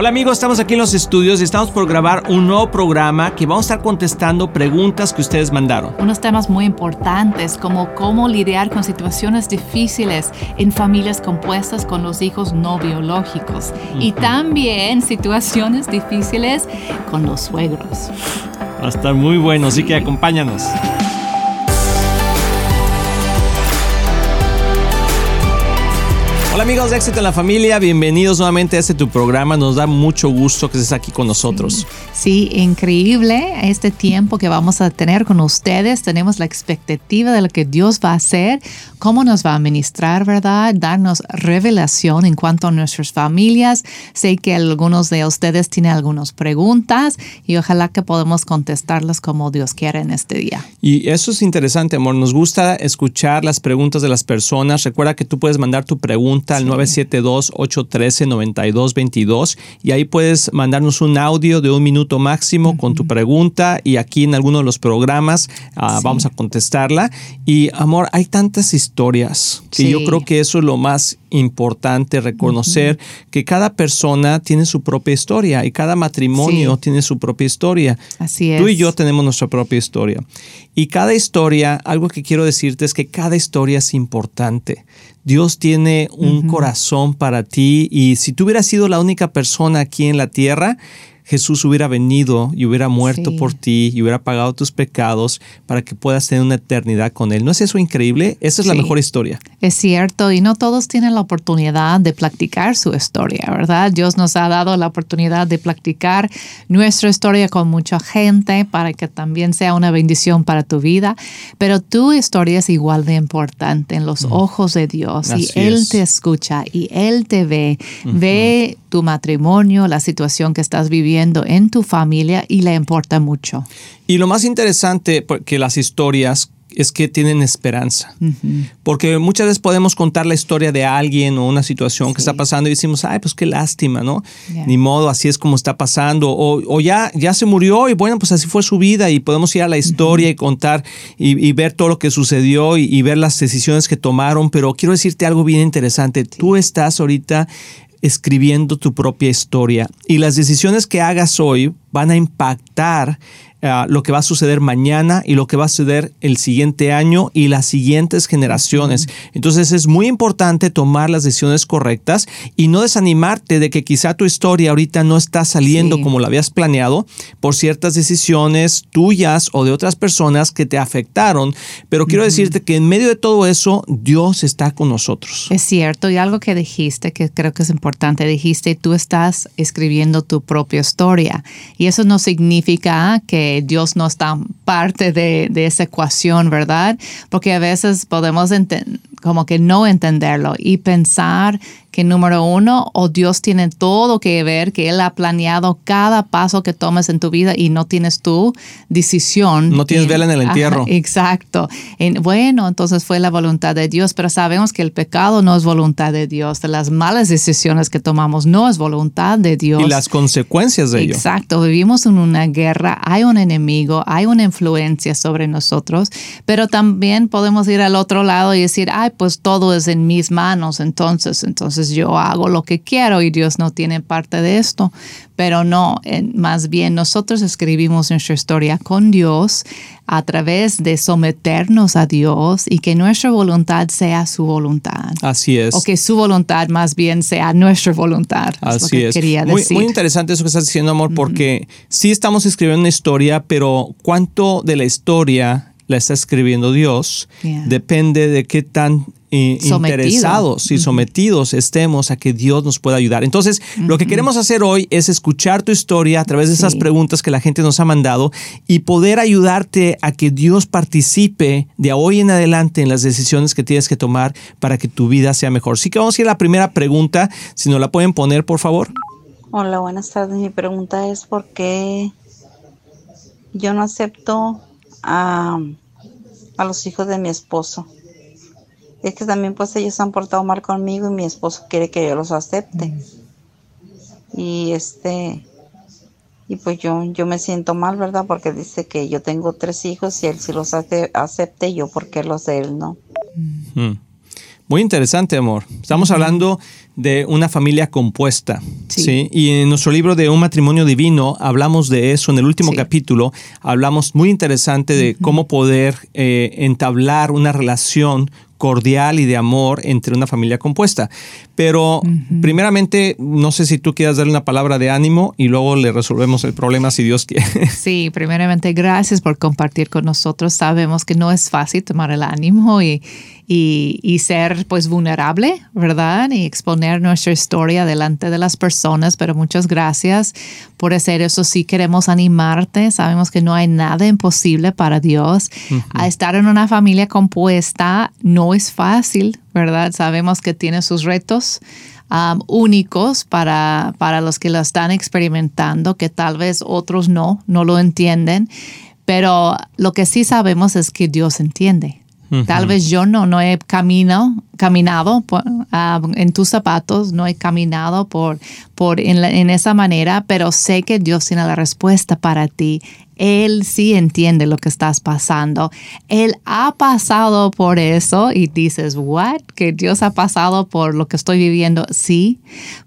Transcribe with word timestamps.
Hola 0.00 0.10
amigos, 0.10 0.34
estamos 0.34 0.60
aquí 0.60 0.74
en 0.74 0.78
los 0.78 0.94
estudios 0.94 1.40
y 1.40 1.42
estamos 1.42 1.72
por 1.72 1.88
grabar 1.88 2.22
un 2.28 2.46
nuevo 2.46 2.70
programa 2.70 3.34
que 3.34 3.46
vamos 3.46 3.68
a 3.68 3.74
estar 3.74 3.82
contestando 3.84 4.52
preguntas 4.52 5.12
que 5.12 5.22
ustedes 5.22 5.50
mandaron. 5.50 5.92
Unos 5.98 6.20
temas 6.20 6.48
muy 6.48 6.66
importantes 6.66 7.58
como 7.58 7.92
cómo 7.96 8.28
lidiar 8.28 8.70
con 8.70 8.84
situaciones 8.84 9.48
difíciles 9.48 10.30
en 10.56 10.70
familias 10.70 11.20
compuestas 11.20 11.84
con 11.84 12.04
los 12.04 12.22
hijos 12.22 12.52
no 12.52 12.78
biológicos 12.78 13.72
y 13.98 14.12
también 14.12 15.02
situaciones 15.02 15.88
difíciles 15.88 16.68
con 17.10 17.26
los 17.26 17.40
suegros. 17.40 18.12
Va 18.80 18.86
a 18.86 18.90
estar 18.90 19.14
muy 19.14 19.36
bueno, 19.36 19.66
así 19.66 19.82
que 19.82 19.96
acompáñanos. 19.96 20.62
Hola 26.58 26.64
amigos 26.64 26.90
de 26.90 26.96
Éxito 26.96 27.18
en 27.18 27.22
la 27.22 27.32
Familia, 27.32 27.78
bienvenidos 27.78 28.38
nuevamente 28.38 28.76
a 28.76 28.80
este 28.80 28.92
tu 28.92 29.08
programa. 29.08 29.56
Nos 29.56 29.76
da 29.76 29.86
mucho 29.86 30.28
gusto 30.28 30.68
que 30.68 30.76
estés 30.76 30.90
aquí 30.92 31.12
con 31.12 31.28
nosotros. 31.28 31.86
Sí, 32.12 32.48
increíble 32.52 33.54
este 33.62 33.92
tiempo 33.92 34.38
que 34.38 34.48
vamos 34.48 34.80
a 34.80 34.90
tener 34.90 35.24
con 35.24 35.38
ustedes. 35.38 36.02
Tenemos 36.02 36.40
la 36.40 36.46
expectativa 36.46 37.30
de 37.30 37.42
lo 37.42 37.48
que 37.48 37.64
Dios 37.64 38.00
va 38.04 38.10
a 38.10 38.14
hacer, 38.14 38.58
cómo 38.98 39.22
nos 39.22 39.46
va 39.46 39.54
a 39.54 39.60
ministrar, 39.60 40.24
¿verdad? 40.24 40.74
Darnos 40.74 41.22
revelación 41.28 42.26
en 42.26 42.34
cuanto 42.34 42.66
a 42.66 42.70
nuestras 42.72 43.12
familias. 43.12 43.84
Sé 44.12 44.36
que 44.36 44.56
algunos 44.56 45.10
de 45.10 45.24
ustedes 45.24 45.68
tienen 45.68 45.92
algunas 45.92 46.32
preguntas 46.32 47.18
y 47.46 47.56
ojalá 47.56 47.86
que 47.86 48.02
podamos 48.02 48.44
contestarlas 48.44 49.20
como 49.20 49.52
Dios 49.52 49.74
quiere 49.74 50.00
en 50.00 50.10
este 50.10 50.38
día. 50.38 50.66
Y 50.80 51.08
eso 51.08 51.30
es 51.30 51.40
interesante, 51.40 51.94
amor. 51.94 52.16
Nos 52.16 52.34
gusta 52.34 52.74
escuchar 52.74 53.44
las 53.44 53.60
preguntas 53.60 54.02
de 54.02 54.08
las 54.08 54.24
personas. 54.24 54.82
Recuerda 54.82 55.14
que 55.14 55.24
tú 55.24 55.38
puedes 55.38 55.58
mandar 55.58 55.84
tu 55.84 55.98
pregunta 55.98 56.47
al 56.56 56.66
972-813-9222 56.66 59.58
y 59.82 59.92
ahí 59.92 60.04
puedes 60.04 60.52
mandarnos 60.52 61.00
un 61.00 61.18
audio 61.18 61.60
de 61.60 61.70
un 61.70 61.82
minuto 61.82 62.18
máximo 62.18 62.76
con 62.76 62.94
tu 62.94 63.06
pregunta 63.06 63.80
y 63.84 63.96
aquí 63.96 64.24
en 64.24 64.34
alguno 64.34 64.58
de 64.58 64.64
los 64.64 64.78
programas 64.78 65.48
ah, 65.76 66.00
vamos 66.02 66.26
a 66.26 66.30
contestarla. 66.30 67.10
Y 67.44 67.70
amor, 67.74 68.08
hay 68.12 68.24
tantas 68.24 68.74
historias 68.74 69.62
y 69.76 69.90
yo 69.90 70.04
creo 70.04 70.24
que 70.24 70.40
eso 70.40 70.58
es 70.58 70.64
lo 70.64 70.76
más 70.76 71.18
importante 71.30 72.20
reconocer 72.20 72.98
que 73.30 73.44
cada 73.44 73.74
persona 73.74 74.40
tiene 74.40 74.66
su 74.66 74.82
propia 74.82 75.14
historia 75.14 75.64
y 75.64 75.72
cada 75.72 75.96
matrimonio 75.96 76.76
tiene 76.76 77.02
su 77.02 77.18
propia 77.18 77.46
historia. 77.46 77.98
Así 78.18 78.52
es. 78.52 78.60
Tú 78.60 78.68
y 78.68 78.76
yo 78.76 78.92
tenemos 78.92 79.24
nuestra 79.24 79.48
propia 79.48 79.78
historia. 79.78 80.22
Y 80.74 80.86
cada 80.86 81.14
historia, 81.14 81.76
algo 81.84 82.08
que 82.08 82.22
quiero 82.22 82.44
decirte 82.44 82.84
es 82.84 82.94
que 82.94 83.06
cada 83.06 83.36
historia 83.36 83.78
es 83.78 83.94
importante. 83.94 84.84
Dios 85.28 85.58
tiene 85.58 86.08
un 86.16 86.46
corazón 86.46 87.12
para 87.12 87.42
ti 87.42 87.86
y 87.90 88.16
si 88.16 88.32
tú 88.32 88.44
hubieras 88.44 88.64
sido 88.64 88.88
la 88.88 88.98
única 88.98 89.30
persona 89.30 89.80
aquí 89.80 90.06
en 90.06 90.16
la 90.16 90.28
tierra, 90.28 90.78
Jesús 91.28 91.62
hubiera 91.66 91.88
venido 91.88 92.52
y 92.56 92.64
hubiera 92.64 92.88
muerto 92.88 93.36
por 93.36 93.52
ti 93.52 93.92
y 93.94 94.00
hubiera 94.00 94.22
pagado 94.22 94.54
tus 94.54 94.72
pecados 94.72 95.42
para 95.66 95.82
que 95.82 95.94
puedas 95.94 96.26
tener 96.26 96.42
una 96.42 96.54
eternidad 96.54 97.12
con 97.12 97.34
Él. 97.34 97.44
¿No 97.44 97.50
es 97.50 97.60
eso 97.60 97.76
increíble? 97.76 98.38
Esa 98.40 98.62
es 98.62 98.66
la 98.66 98.72
mejor 98.72 98.98
historia. 98.98 99.38
Es 99.60 99.74
cierto, 99.74 100.32
y 100.32 100.40
no 100.40 100.54
todos 100.54 100.88
tienen 100.88 101.14
la 101.14 101.20
oportunidad 101.20 102.00
de 102.00 102.14
practicar 102.14 102.76
su 102.76 102.94
historia, 102.94 103.44
¿verdad? 103.50 103.92
Dios 103.92 104.16
nos 104.16 104.36
ha 104.36 104.48
dado 104.48 104.74
la 104.78 104.86
oportunidad 104.86 105.46
de 105.46 105.58
practicar 105.58 106.30
nuestra 106.68 107.10
historia 107.10 107.50
con 107.50 107.68
mucha 107.68 108.00
gente 108.00 108.64
para 108.64 108.94
que 108.94 109.06
también 109.06 109.52
sea 109.52 109.74
una 109.74 109.90
bendición 109.90 110.44
para 110.44 110.62
tu 110.62 110.80
vida, 110.80 111.14
pero 111.58 111.82
tu 111.82 112.14
historia 112.14 112.60
es 112.60 112.70
igual 112.70 113.04
de 113.04 113.16
importante 113.16 113.96
en 113.96 114.06
los 114.06 114.24
ojos 114.30 114.72
de 114.72 114.86
Dios 114.86 115.28
y 115.36 115.50
Él 115.56 115.86
te 115.90 116.00
escucha 116.00 116.64
y 116.72 116.88
Él 116.90 117.26
te 117.28 117.44
ve, 117.44 117.78
ve 118.06 118.78
tu 118.88 119.02
matrimonio, 119.02 119.88
la 119.88 120.00
situación 120.00 120.54
que 120.54 120.60
estás 120.60 120.88
viviendo 120.88 121.44
en 121.46 121.70
tu 121.70 121.82
familia 121.82 122.44
y 122.48 122.62
le 122.62 122.74
importa 122.74 123.20
mucho. 123.20 123.64
Y 124.06 124.18
lo 124.18 124.26
más 124.26 124.44
interesante, 124.44 125.26
que 125.44 125.58
las 125.58 125.76
historias 125.76 126.50
es 126.74 126.92
que 126.92 127.08
tienen 127.08 127.42
esperanza. 127.42 128.14
Porque 128.82 129.18
muchas 129.18 129.46
veces 129.46 129.58
podemos 129.58 129.94
contar 129.94 130.26
la 130.26 130.34
historia 130.34 130.70
de 130.70 130.84
alguien 130.84 131.38
o 131.38 131.48
una 131.48 131.62
situación 131.62 132.14
que 132.14 132.20
está 132.20 132.34
pasando 132.34 132.68
y 132.68 132.72
decimos, 132.72 133.04
ay, 133.04 133.18
pues 133.18 133.34
qué 133.34 133.46
lástima, 133.46 134.02
¿no? 134.02 134.22
Ni 134.66 134.76
modo, 134.76 135.08
así 135.08 135.28
es 135.28 135.38
como 135.38 135.56
está 135.56 135.76
pasando. 135.76 136.34
O, 136.36 136.80
ya, 136.80 137.10
ya 137.14 137.34
se 137.34 137.46
murió 137.46 137.88
y 137.88 137.94
bueno, 137.94 138.18
pues 138.18 138.32
así 138.32 138.46
fue 138.46 138.62
su 138.62 138.78
vida 138.78 139.10
y 139.10 139.20
podemos 139.20 139.54
ir 139.56 139.62
a 139.62 139.68
la 139.68 139.78
historia 139.78 140.28
y 140.28 140.34
contar 140.34 140.84
y, 141.16 141.52
ver 141.52 141.72
todo 141.72 141.88
lo 141.88 141.98
que 141.98 142.10
sucedió 142.10 142.76
y, 142.76 142.84
y, 142.84 143.02
ver 143.02 143.18
las 143.18 143.38
decisiones 143.38 143.88
que 143.88 143.96
tomaron. 143.96 144.50
Pero 144.50 144.74
quiero 144.74 144.92
decirte 144.92 145.26
algo 145.26 145.44
bien 145.44 145.62
interesante. 145.62 146.24
Tú 146.24 146.54
estás 146.54 147.00
ahorita 147.00 147.48
escribiendo 148.02 148.76
tu 148.76 148.94
propia 148.94 149.28
historia. 149.28 149.88
Y 150.06 150.18
las 150.18 150.36
decisiones 150.36 150.86
que 150.86 151.00
hagas 151.00 151.40
hoy 151.40 151.74
van 151.92 152.10
a 152.10 152.16
impactar 152.16 153.18
Ah, 153.60 153.86
lo 153.88 154.04
que 154.04 154.12
va 154.12 154.18
a 154.18 154.22
suceder 154.22 154.60
mañana 154.60 155.24
y 155.26 155.34
lo 155.34 155.48
que 155.48 155.56
va 155.56 155.64
a 155.64 155.68
suceder 155.68 156.12
el 156.20 156.36
siguiente 156.36 156.92
año 156.92 157.32
y 157.34 157.48
las 157.48 157.66
siguientes 157.66 158.28
generaciones. 158.28 159.08
Entonces 159.32 159.72
es 159.72 159.88
muy 159.88 160.06
importante 160.06 160.70
tomar 160.70 161.10
las 161.10 161.24
decisiones 161.24 161.66
correctas 161.66 162.28
y 162.54 162.68
no 162.68 162.82
desanimarte 162.82 163.58
de 163.58 163.68
que 163.68 163.82
quizá 163.82 164.14
tu 164.14 164.24
historia 164.24 164.70
ahorita 164.70 165.02
no 165.02 165.16
está 165.16 165.44
saliendo 165.44 166.00
como 166.00 166.20
la 166.20 166.28
habías 166.28 166.50
planeado 166.50 167.04
por 167.40 167.56
ciertas 167.56 167.94
decisiones 167.94 168.84
tuyas 168.92 169.48
o 169.52 169.64
de 169.64 169.72
otras 169.72 169.96
personas 169.96 170.52
que 170.52 170.64
te 170.64 170.78
afectaron. 170.78 171.52
Pero 171.88 172.06
quiero 172.06 172.22
decirte 172.22 172.62
que 172.62 172.76
en 172.76 172.88
medio 172.88 173.08
de 173.08 173.16
todo 173.16 173.44
eso, 173.44 173.82
Dios 173.88 174.44
está 174.44 174.70
con 174.70 174.88
nosotros. 174.88 175.48
Es 175.50 175.62
cierto. 175.62 176.08
Y 176.10 176.16
algo 176.16 176.38
que 176.38 176.54
dijiste 176.54 177.12
que 177.12 177.28
creo 177.28 177.52
que 177.52 177.64
es 177.64 177.70
importante, 177.70 178.24
dijiste, 178.24 178.76
tú 178.76 178.92
estás 178.92 179.48
escribiendo 179.56 180.22
tu 180.22 180.42
propia 180.42 180.80
historia. 180.80 181.42
Y 181.76 181.86
eso 181.86 182.04
no 182.04 182.20
significa 182.20 183.20
que 183.26 183.47
Dios 183.64 183.96
no 183.96 184.06
está 184.06 184.38
parte 184.64 185.12
de, 185.12 185.48
de 185.50 185.66
esa 185.66 185.84
ecuación, 185.84 186.50
¿verdad? 186.50 186.98
Porque 187.28 187.52
a 187.52 187.58
veces 187.58 188.06
podemos 188.06 188.50
como 189.22 189.46
que 189.46 189.58
no 189.58 189.86
entenderlo 189.86 190.54
y 190.58 190.78
pensar 190.78 191.60
que 191.98 192.04
número 192.04 192.44
uno, 192.44 192.92
o 192.94 193.08
Dios 193.08 193.42
tiene 193.42 193.70
todo 193.70 194.20
que 194.20 194.44
ver, 194.44 194.72
que 194.72 194.88
Él 194.88 195.00
ha 195.00 195.16
planeado 195.16 195.80
cada 195.82 196.22
paso 196.22 196.62
que 196.62 196.72
tomes 196.72 197.08
en 197.08 197.18
tu 197.18 197.28
vida 197.28 197.54
y 197.56 197.70
no 197.70 197.86
tienes 197.86 198.20
tu 198.20 198.52
decisión. 198.88 199.70
No 199.70 199.84
tienes 199.84 200.06
vela 200.06 200.24
en 200.26 200.30
el 200.30 200.42
entierro. 200.42 200.84
exacto. 200.86 201.68
bueno, 202.22 202.68
entonces 202.68 203.04
fue 203.04 203.18
la 203.18 203.30
voluntad 203.30 203.74
de 203.74 203.88
Dios, 203.88 204.14
pero 204.14 204.28
sabemos 204.28 204.72
que 204.72 204.82
el 204.82 204.92
pecado 204.92 205.42
no 205.42 205.56
es 205.56 205.64
voluntad 205.64 206.12
de 206.12 206.28
Dios, 206.28 206.60
de 206.60 206.68
las 206.68 206.90
malas 206.90 207.28
decisiones 207.28 207.90
que 207.90 207.98
tomamos 207.98 208.46
no 208.46 208.68
es 208.68 208.78
voluntad 208.78 209.36
de 209.36 209.56
Dios. 209.56 209.82
Y 209.82 209.88
las 209.88 210.08
consecuencias 210.08 210.92
de 210.92 211.00
ello. 211.02 211.14
Exacto, 211.16 211.60
vivimos 211.62 212.06
en 212.06 212.18
una 212.18 212.46
guerra, 212.46 212.96
hay 213.02 213.24
un 213.24 213.38
enemigo, 213.38 214.04
hay 214.06 214.26
una 214.26 214.44
influencia 214.44 215.16
sobre 215.16 215.48
nosotros, 215.48 216.10
pero 216.44 216.68
también 216.68 217.26
podemos 217.26 217.66
ir 217.66 217.80
al 217.80 217.96
otro 217.96 218.22
lado 218.22 218.54
y 218.54 218.60
decir, 218.60 218.88
ay, 218.92 219.10
pues 219.16 219.40
todo 219.40 219.74
es 219.74 219.88
en 219.88 220.06
mis 220.06 220.30
manos, 220.30 220.78
entonces, 220.78 221.42
entonces 221.42 221.87
yo 221.90 222.18
hago 222.18 222.48
lo 222.48 222.62
que 222.62 222.80
quiero 222.80 223.22
y 223.22 223.30
Dios 223.30 223.58
no 223.58 223.70
tiene 223.70 224.00
parte 224.00 224.42
de 224.42 224.58
esto. 224.58 224.92
Pero 225.36 225.62
no, 225.62 226.00
más 226.34 226.68
bien 226.68 226.94
nosotros 226.94 227.42
escribimos 227.42 228.10
nuestra 228.10 228.34
historia 228.34 228.78
con 228.78 229.12
Dios 229.12 229.64
a 230.08 230.22
través 230.22 230.82
de 230.82 230.96
someternos 230.96 231.94
a 231.94 232.06
Dios 232.06 232.64
y 232.68 232.78
que 232.78 232.94
nuestra 232.94 233.30
voluntad 233.30 233.88
sea 233.88 234.26
su 234.26 234.44
voluntad. 234.44 235.12
Así 235.22 235.58
es. 235.58 235.74
O 235.74 235.82
que 235.82 235.96
su 235.96 236.16
voluntad 236.16 236.68
más 236.68 236.96
bien 236.96 237.22
sea 237.22 237.52
nuestra 237.52 237.92
voluntad. 237.92 238.54
Así 238.62 239.04
es. 239.04 239.14
muy, 239.46 239.62
muy, 239.70 239.84
interesante 239.84 240.32
eso 240.32 240.42
que 240.42 240.48
estás 240.48 240.64
diciendo, 240.64 240.90
amor, 240.90 241.14
porque 241.14 241.68
sí 241.88 242.10
estamos 242.10 242.46
escribiendo 242.46 242.80
una 242.80 242.88
historia, 242.88 243.44
pero 243.44 243.94
¿cuánto 244.02 244.62
de 244.62 244.76
la 244.76 244.84
historia 244.84 245.74
la 245.86 245.98
está 245.98 246.14
escribiendo 246.14 246.72
Dios? 246.72 247.28
Depende 247.42 248.28
de 248.28 248.44
qué 248.44 248.62
tan 248.62 249.06
interesados 249.30 250.70
y 250.70 250.78
sometidos 250.78 251.54
estemos 251.54 252.10
a 252.10 252.16
que 252.16 252.32
Dios 252.32 252.64
nos 252.64 252.78
pueda 252.78 252.96
ayudar. 252.96 253.24
Entonces, 253.24 253.60
lo 253.76 253.98
que 253.98 254.06
queremos 254.06 254.36
hacer 254.36 254.62
hoy 254.62 254.86
es 254.90 255.08
escuchar 255.08 255.62
tu 255.62 255.72
historia 255.72 256.20
a 256.20 256.24
través 256.24 256.48
de 256.48 256.54
esas 256.54 256.76
preguntas 256.76 257.22
que 257.22 257.30
la 257.30 257.40
gente 257.40 257.62
nos 257.62 257.80
ha 257.80 257.84
mandado 257.84 258.32
y 258.66 258.80
poder 258.80 259.18
ayudarte 259.18 259.98
a 260.02 260.12
que 260.12 260.30
Dios 260.30 260.66
participe 260.66 261.68
de 261.76 261.92
hoy 261.92 262.20
en 262.20 262.30
adelante 262.30 262.82
en 262.82 262.88
las 262.88 263.02
decisiones 263.02 263.54
que 263.54 263.64
tienes 263.64 263.88
que 263.88 263.96
tomar 263.96 264.34
para 264.60 264.78
que 264.78 264.88
tu 264.88 265.08
vida 265.08 265.34
sea 265.34 265.50
mejor. 265.50 265.74
Así 265.74 265.90
que 265.90 265.98
vamos 265.98 266.18
a 266.18 266.22
ir 266.22 266.28
a 266.28 266.32
la 266.32 266.38
primera 266.38 266.72
pregunta, 266.72 267.30
si 267.54 267.70
nos 267.70 267.80
la 267.80 267.90
pueden 267.90 268.12
poner, 268.12 268.44
por 268.44 268.58
favor. 268.58 268.88
Hola, 269.50 269.78
buenas 269.78 270.10
tardes. 270.10 270.36
Mi 270.36 270.50
pregunta 270.50 271.08
es 271.08 271.24
por 271.24 271.46
qué 271.46 272.12
yo 273.52 273.72
no 273.74 273.82
acepto 273.82 274.60
a, 275.02 275.58
a 276.56 276.64
los 276.64 276.86
hijos 276.86 277.06
de 277.06 277.18
mi 277.18 277.28
esposo 277.28 277.86
es 279.02 279.14
que 279.14 279.24
también 279.24 279.54
pues 279.54 279.74
ellos 279.76 279.98
han 280.00 280.12
portado 280.12 280.44
mal 280.44 280.62
conmigo 280.62 281.08
y 281.08 281.14
mi 281.14 281.24
esposo 281.24 281.64
quiere 281.68 281.90
que 281.90 282.06
yo 282.06 282.14
los 282.14 282.32
acepte. 282.32 282.94
Y 284.36 284.72
este, 284.72 285.44
y 286.48 286.56
pues 286.56 286.78
yo, 286.78 287.04
yo 287.12 287.26
me 287.26 287.38
siento 287.38 287.74
mal, 287.74 287.96
¿verdad? 287.96 288.24
Porque 288.26 288.52
dice 288.52 288.86
que 288.86 289.08
yo 289.08 289.22
tengo 289.22 289.52
tres 289.52 289.84
hijos 289.84 290.22
y 290.22 290.26
él 290.26 290.40
si 290.40 290.52
los 290.52 290.74
hace, 290.74 291.10
acepte, 291.14 291.74
yo 291.74 291.88
porque 291.88 292.24
los 292.24 292.46
de 292.46 292.58
él 292.58 292.78
no. 292.78 292.96
Muy 294.66 294.82
interesante, 294.82 295.36
amor. 295.36 295.64
Estamos 295.80 296.10
hablando 296.10 296.58
de 296.96 297.24
una 297.26 297.48
familia 297.48 297.90
compuesta. 297.90 298.60
Sí. 298.88 299.28
Y 299.30 299.50
en 299.50 299.68
nuestro 299.68 299.92
libro 299.92 300.14
de 300.14 300.28
Un 300.28 300.40
matrimonio 300.40 300.84
divino 300.84 301.36
hablamos 301.40 301.88
de 301.88 302.12
eso. 302.12 302.32
En 302.32 302.38
el 302.38 302.44
último 302.44 302.72
capítulo 302.74 303.32
hablamos 303.60 304.14
muy 304.14 304.28
interesante 304.28 304.94
de 304.94 305.16
cómo 305.20 305.48
poder 305.48 305.96
eh, 306.12 306.50
entablar 306.58 307.30
una 307.30 307.52
relación 307.52 308.30
cordial 308.58 309.20
y 309.20 309.24
de 309.24 309.36
amor 309.36 309.80
entre 309.84 310.14
una 310.14 310.26
familia 310.26 310.58
compuesta. 310.58 311.08
Pero 311.58 312.02
primeramente, 312.40 313.16
no 313.18 313.50
sé 313.50 313.66
si 313.66 313.78
tú 313.78 313.92
quieras 313.92 314.16
darle 314.16 314.30
una 314.30 314.44
palabra 314.44 314.78
de 314.78 314.90
ánimo 314.90 315.34
y 315.36 315.48
luego 315.48 315.74
le 315.74 315.90
resolvemos 315.90 316.44
el 316.44 316.52
problema 316.52 316.92
si 316.92 317.02
Dios 317.02 317.26
quiere. 317.26 317.66
Sí, 317.68 318.10
primeramente 318.14 318.72
gracias 318.74 319.20
por 319.20 319.38
compartir 319.38 319.88
con 319.88 320.04
nosotros. 320.04 320.54
Sabemos 320.54 321.04
que 321.04 321.16
no 321.16 321.32
es 321.32 321.50
fácil 321.50 321.82
tomar 321.82 322.12
el 322.12 322.22
ánimo 322.22 322.80
y, 322.80 323.02
y, 323.48 324.18
ser 324.20 324.66
pues 324.66 324.88
vulnerable, 324.88 325.62
¿verdad? 325.72 326.30
Y 326.30 326.44
exponer 326.44 327.00
nuestra 327.00 327.32
historia 327.32 327.86
delante 327.86 328.30
de 328.30 328.38
las 328.38 328.56
personas, 328.56 329.16
pero 329.16 329.34
muchas 329.34 329.66
gracias 329.66 330.34
por 330.76 330.92
hacer 330.92 331.22
eso. 331.22 331.44
Sí 331.44 331.64
queremos 331.64 332.08
animarte, 332.08 332.90
sabemos 332.90 333.30
que 333.30 333.40
no 333.40 333.54
hay 333.54 333.66
nada 333.66 334.06
imposible 334.06 334.70
para 334.72 335.00
Dios. 335.00 335.50
A 335.94 336.06
estar 336.06 336.36
en 336.36 336.46
una 336.46 336.68
familia 336.68 337.08
compuesta 337.08 338.12
no 338.22 338.52
es 338.54 338.70
fácil, 338.70 339.38
¿verdad? 339.54 339.92
Sabemos 339.92 340.40
que 340.40 340.54
tiene 340.54 340.82
sus 340.82 341.04
retos. 341.04 341.60
Um, 342.10 342.40
únicos 342.46 343.24
para, 343.24 343.92
para 343.98 344.22
los 344.22 344.38
que 344.38 344.48
lo 344.48 344.58
están 344.60 344.90
experimentando, 344.90 345.98
que 345.98 346.08
tal 346.08 346.38
vez 346.38 346.64
otros 346.64 347.10
no, 347.10 347.42
no 347.46 347.64
lo 347.64 347.78
entienden, 347.78 348.48
pero 349.04 349.58
lo 349.76 349.92
que 349.92 350.06
sí 350.06 350.24
sabemos 350.24 350.74
es 350.74 350.90
que 350.90 351.08
Dios 351.08 351.38
entiende. 351.38 352.00
Tal 352.46 352.66
vez 352.66 352.90
yo 352.90 353.06
no, 353.06 353.24
no 353.24 353.40
he 353.40 353.58
caminado, 353.66 354.34
caminado 354.58 355.24
ah, 355.72 356.00
en 356.14 356.32
tus 356.34 356.50
zapatos, 356.50 357.12
no 357.12 357.26
he 357.26 357.34
caminado 357.34 358.06
por, 358.06 358.38
por 358.74 359.00
en, 359.00 359.24
en, 359.24 359.48
esa 359.48 359.72
manera, 359.72 360.24
pero 360.26 360.52
sé 360.52 360.82
que 360.82 360.98
Dios 360.98 361.24
tiene 361.24 361.46
la 361.46 361.54
respuesta 361.54 362.16
para 362.16 362.46
ti 362.46 362.82
él 363.18 363.64
sí 363.64 363.94
entiende 363.94 364.46
lo 364.46 364.56
que 364.56 364.68
estás 364.68 365.00
pasando. 365.00 365.70
Él 366.08 366.36
ha 366.44 366.74
pasado 366.76 367.50
por 367.50 367.78
eso 367.78 368.30
y 368.32 368.46
dices, 368.46 368.96
¿what? 368.96 369.40
Que 369.54 369.72
Dios 369.72 370.02
ha 370.02 370.12
pasado 370.12 370.68
por 370.68 370.94
lo 370.94 371.08
que 371.08 371.16
estoy 371.16 371.38
viviendo. 371.38 371.84
Sí, 371.90 372.38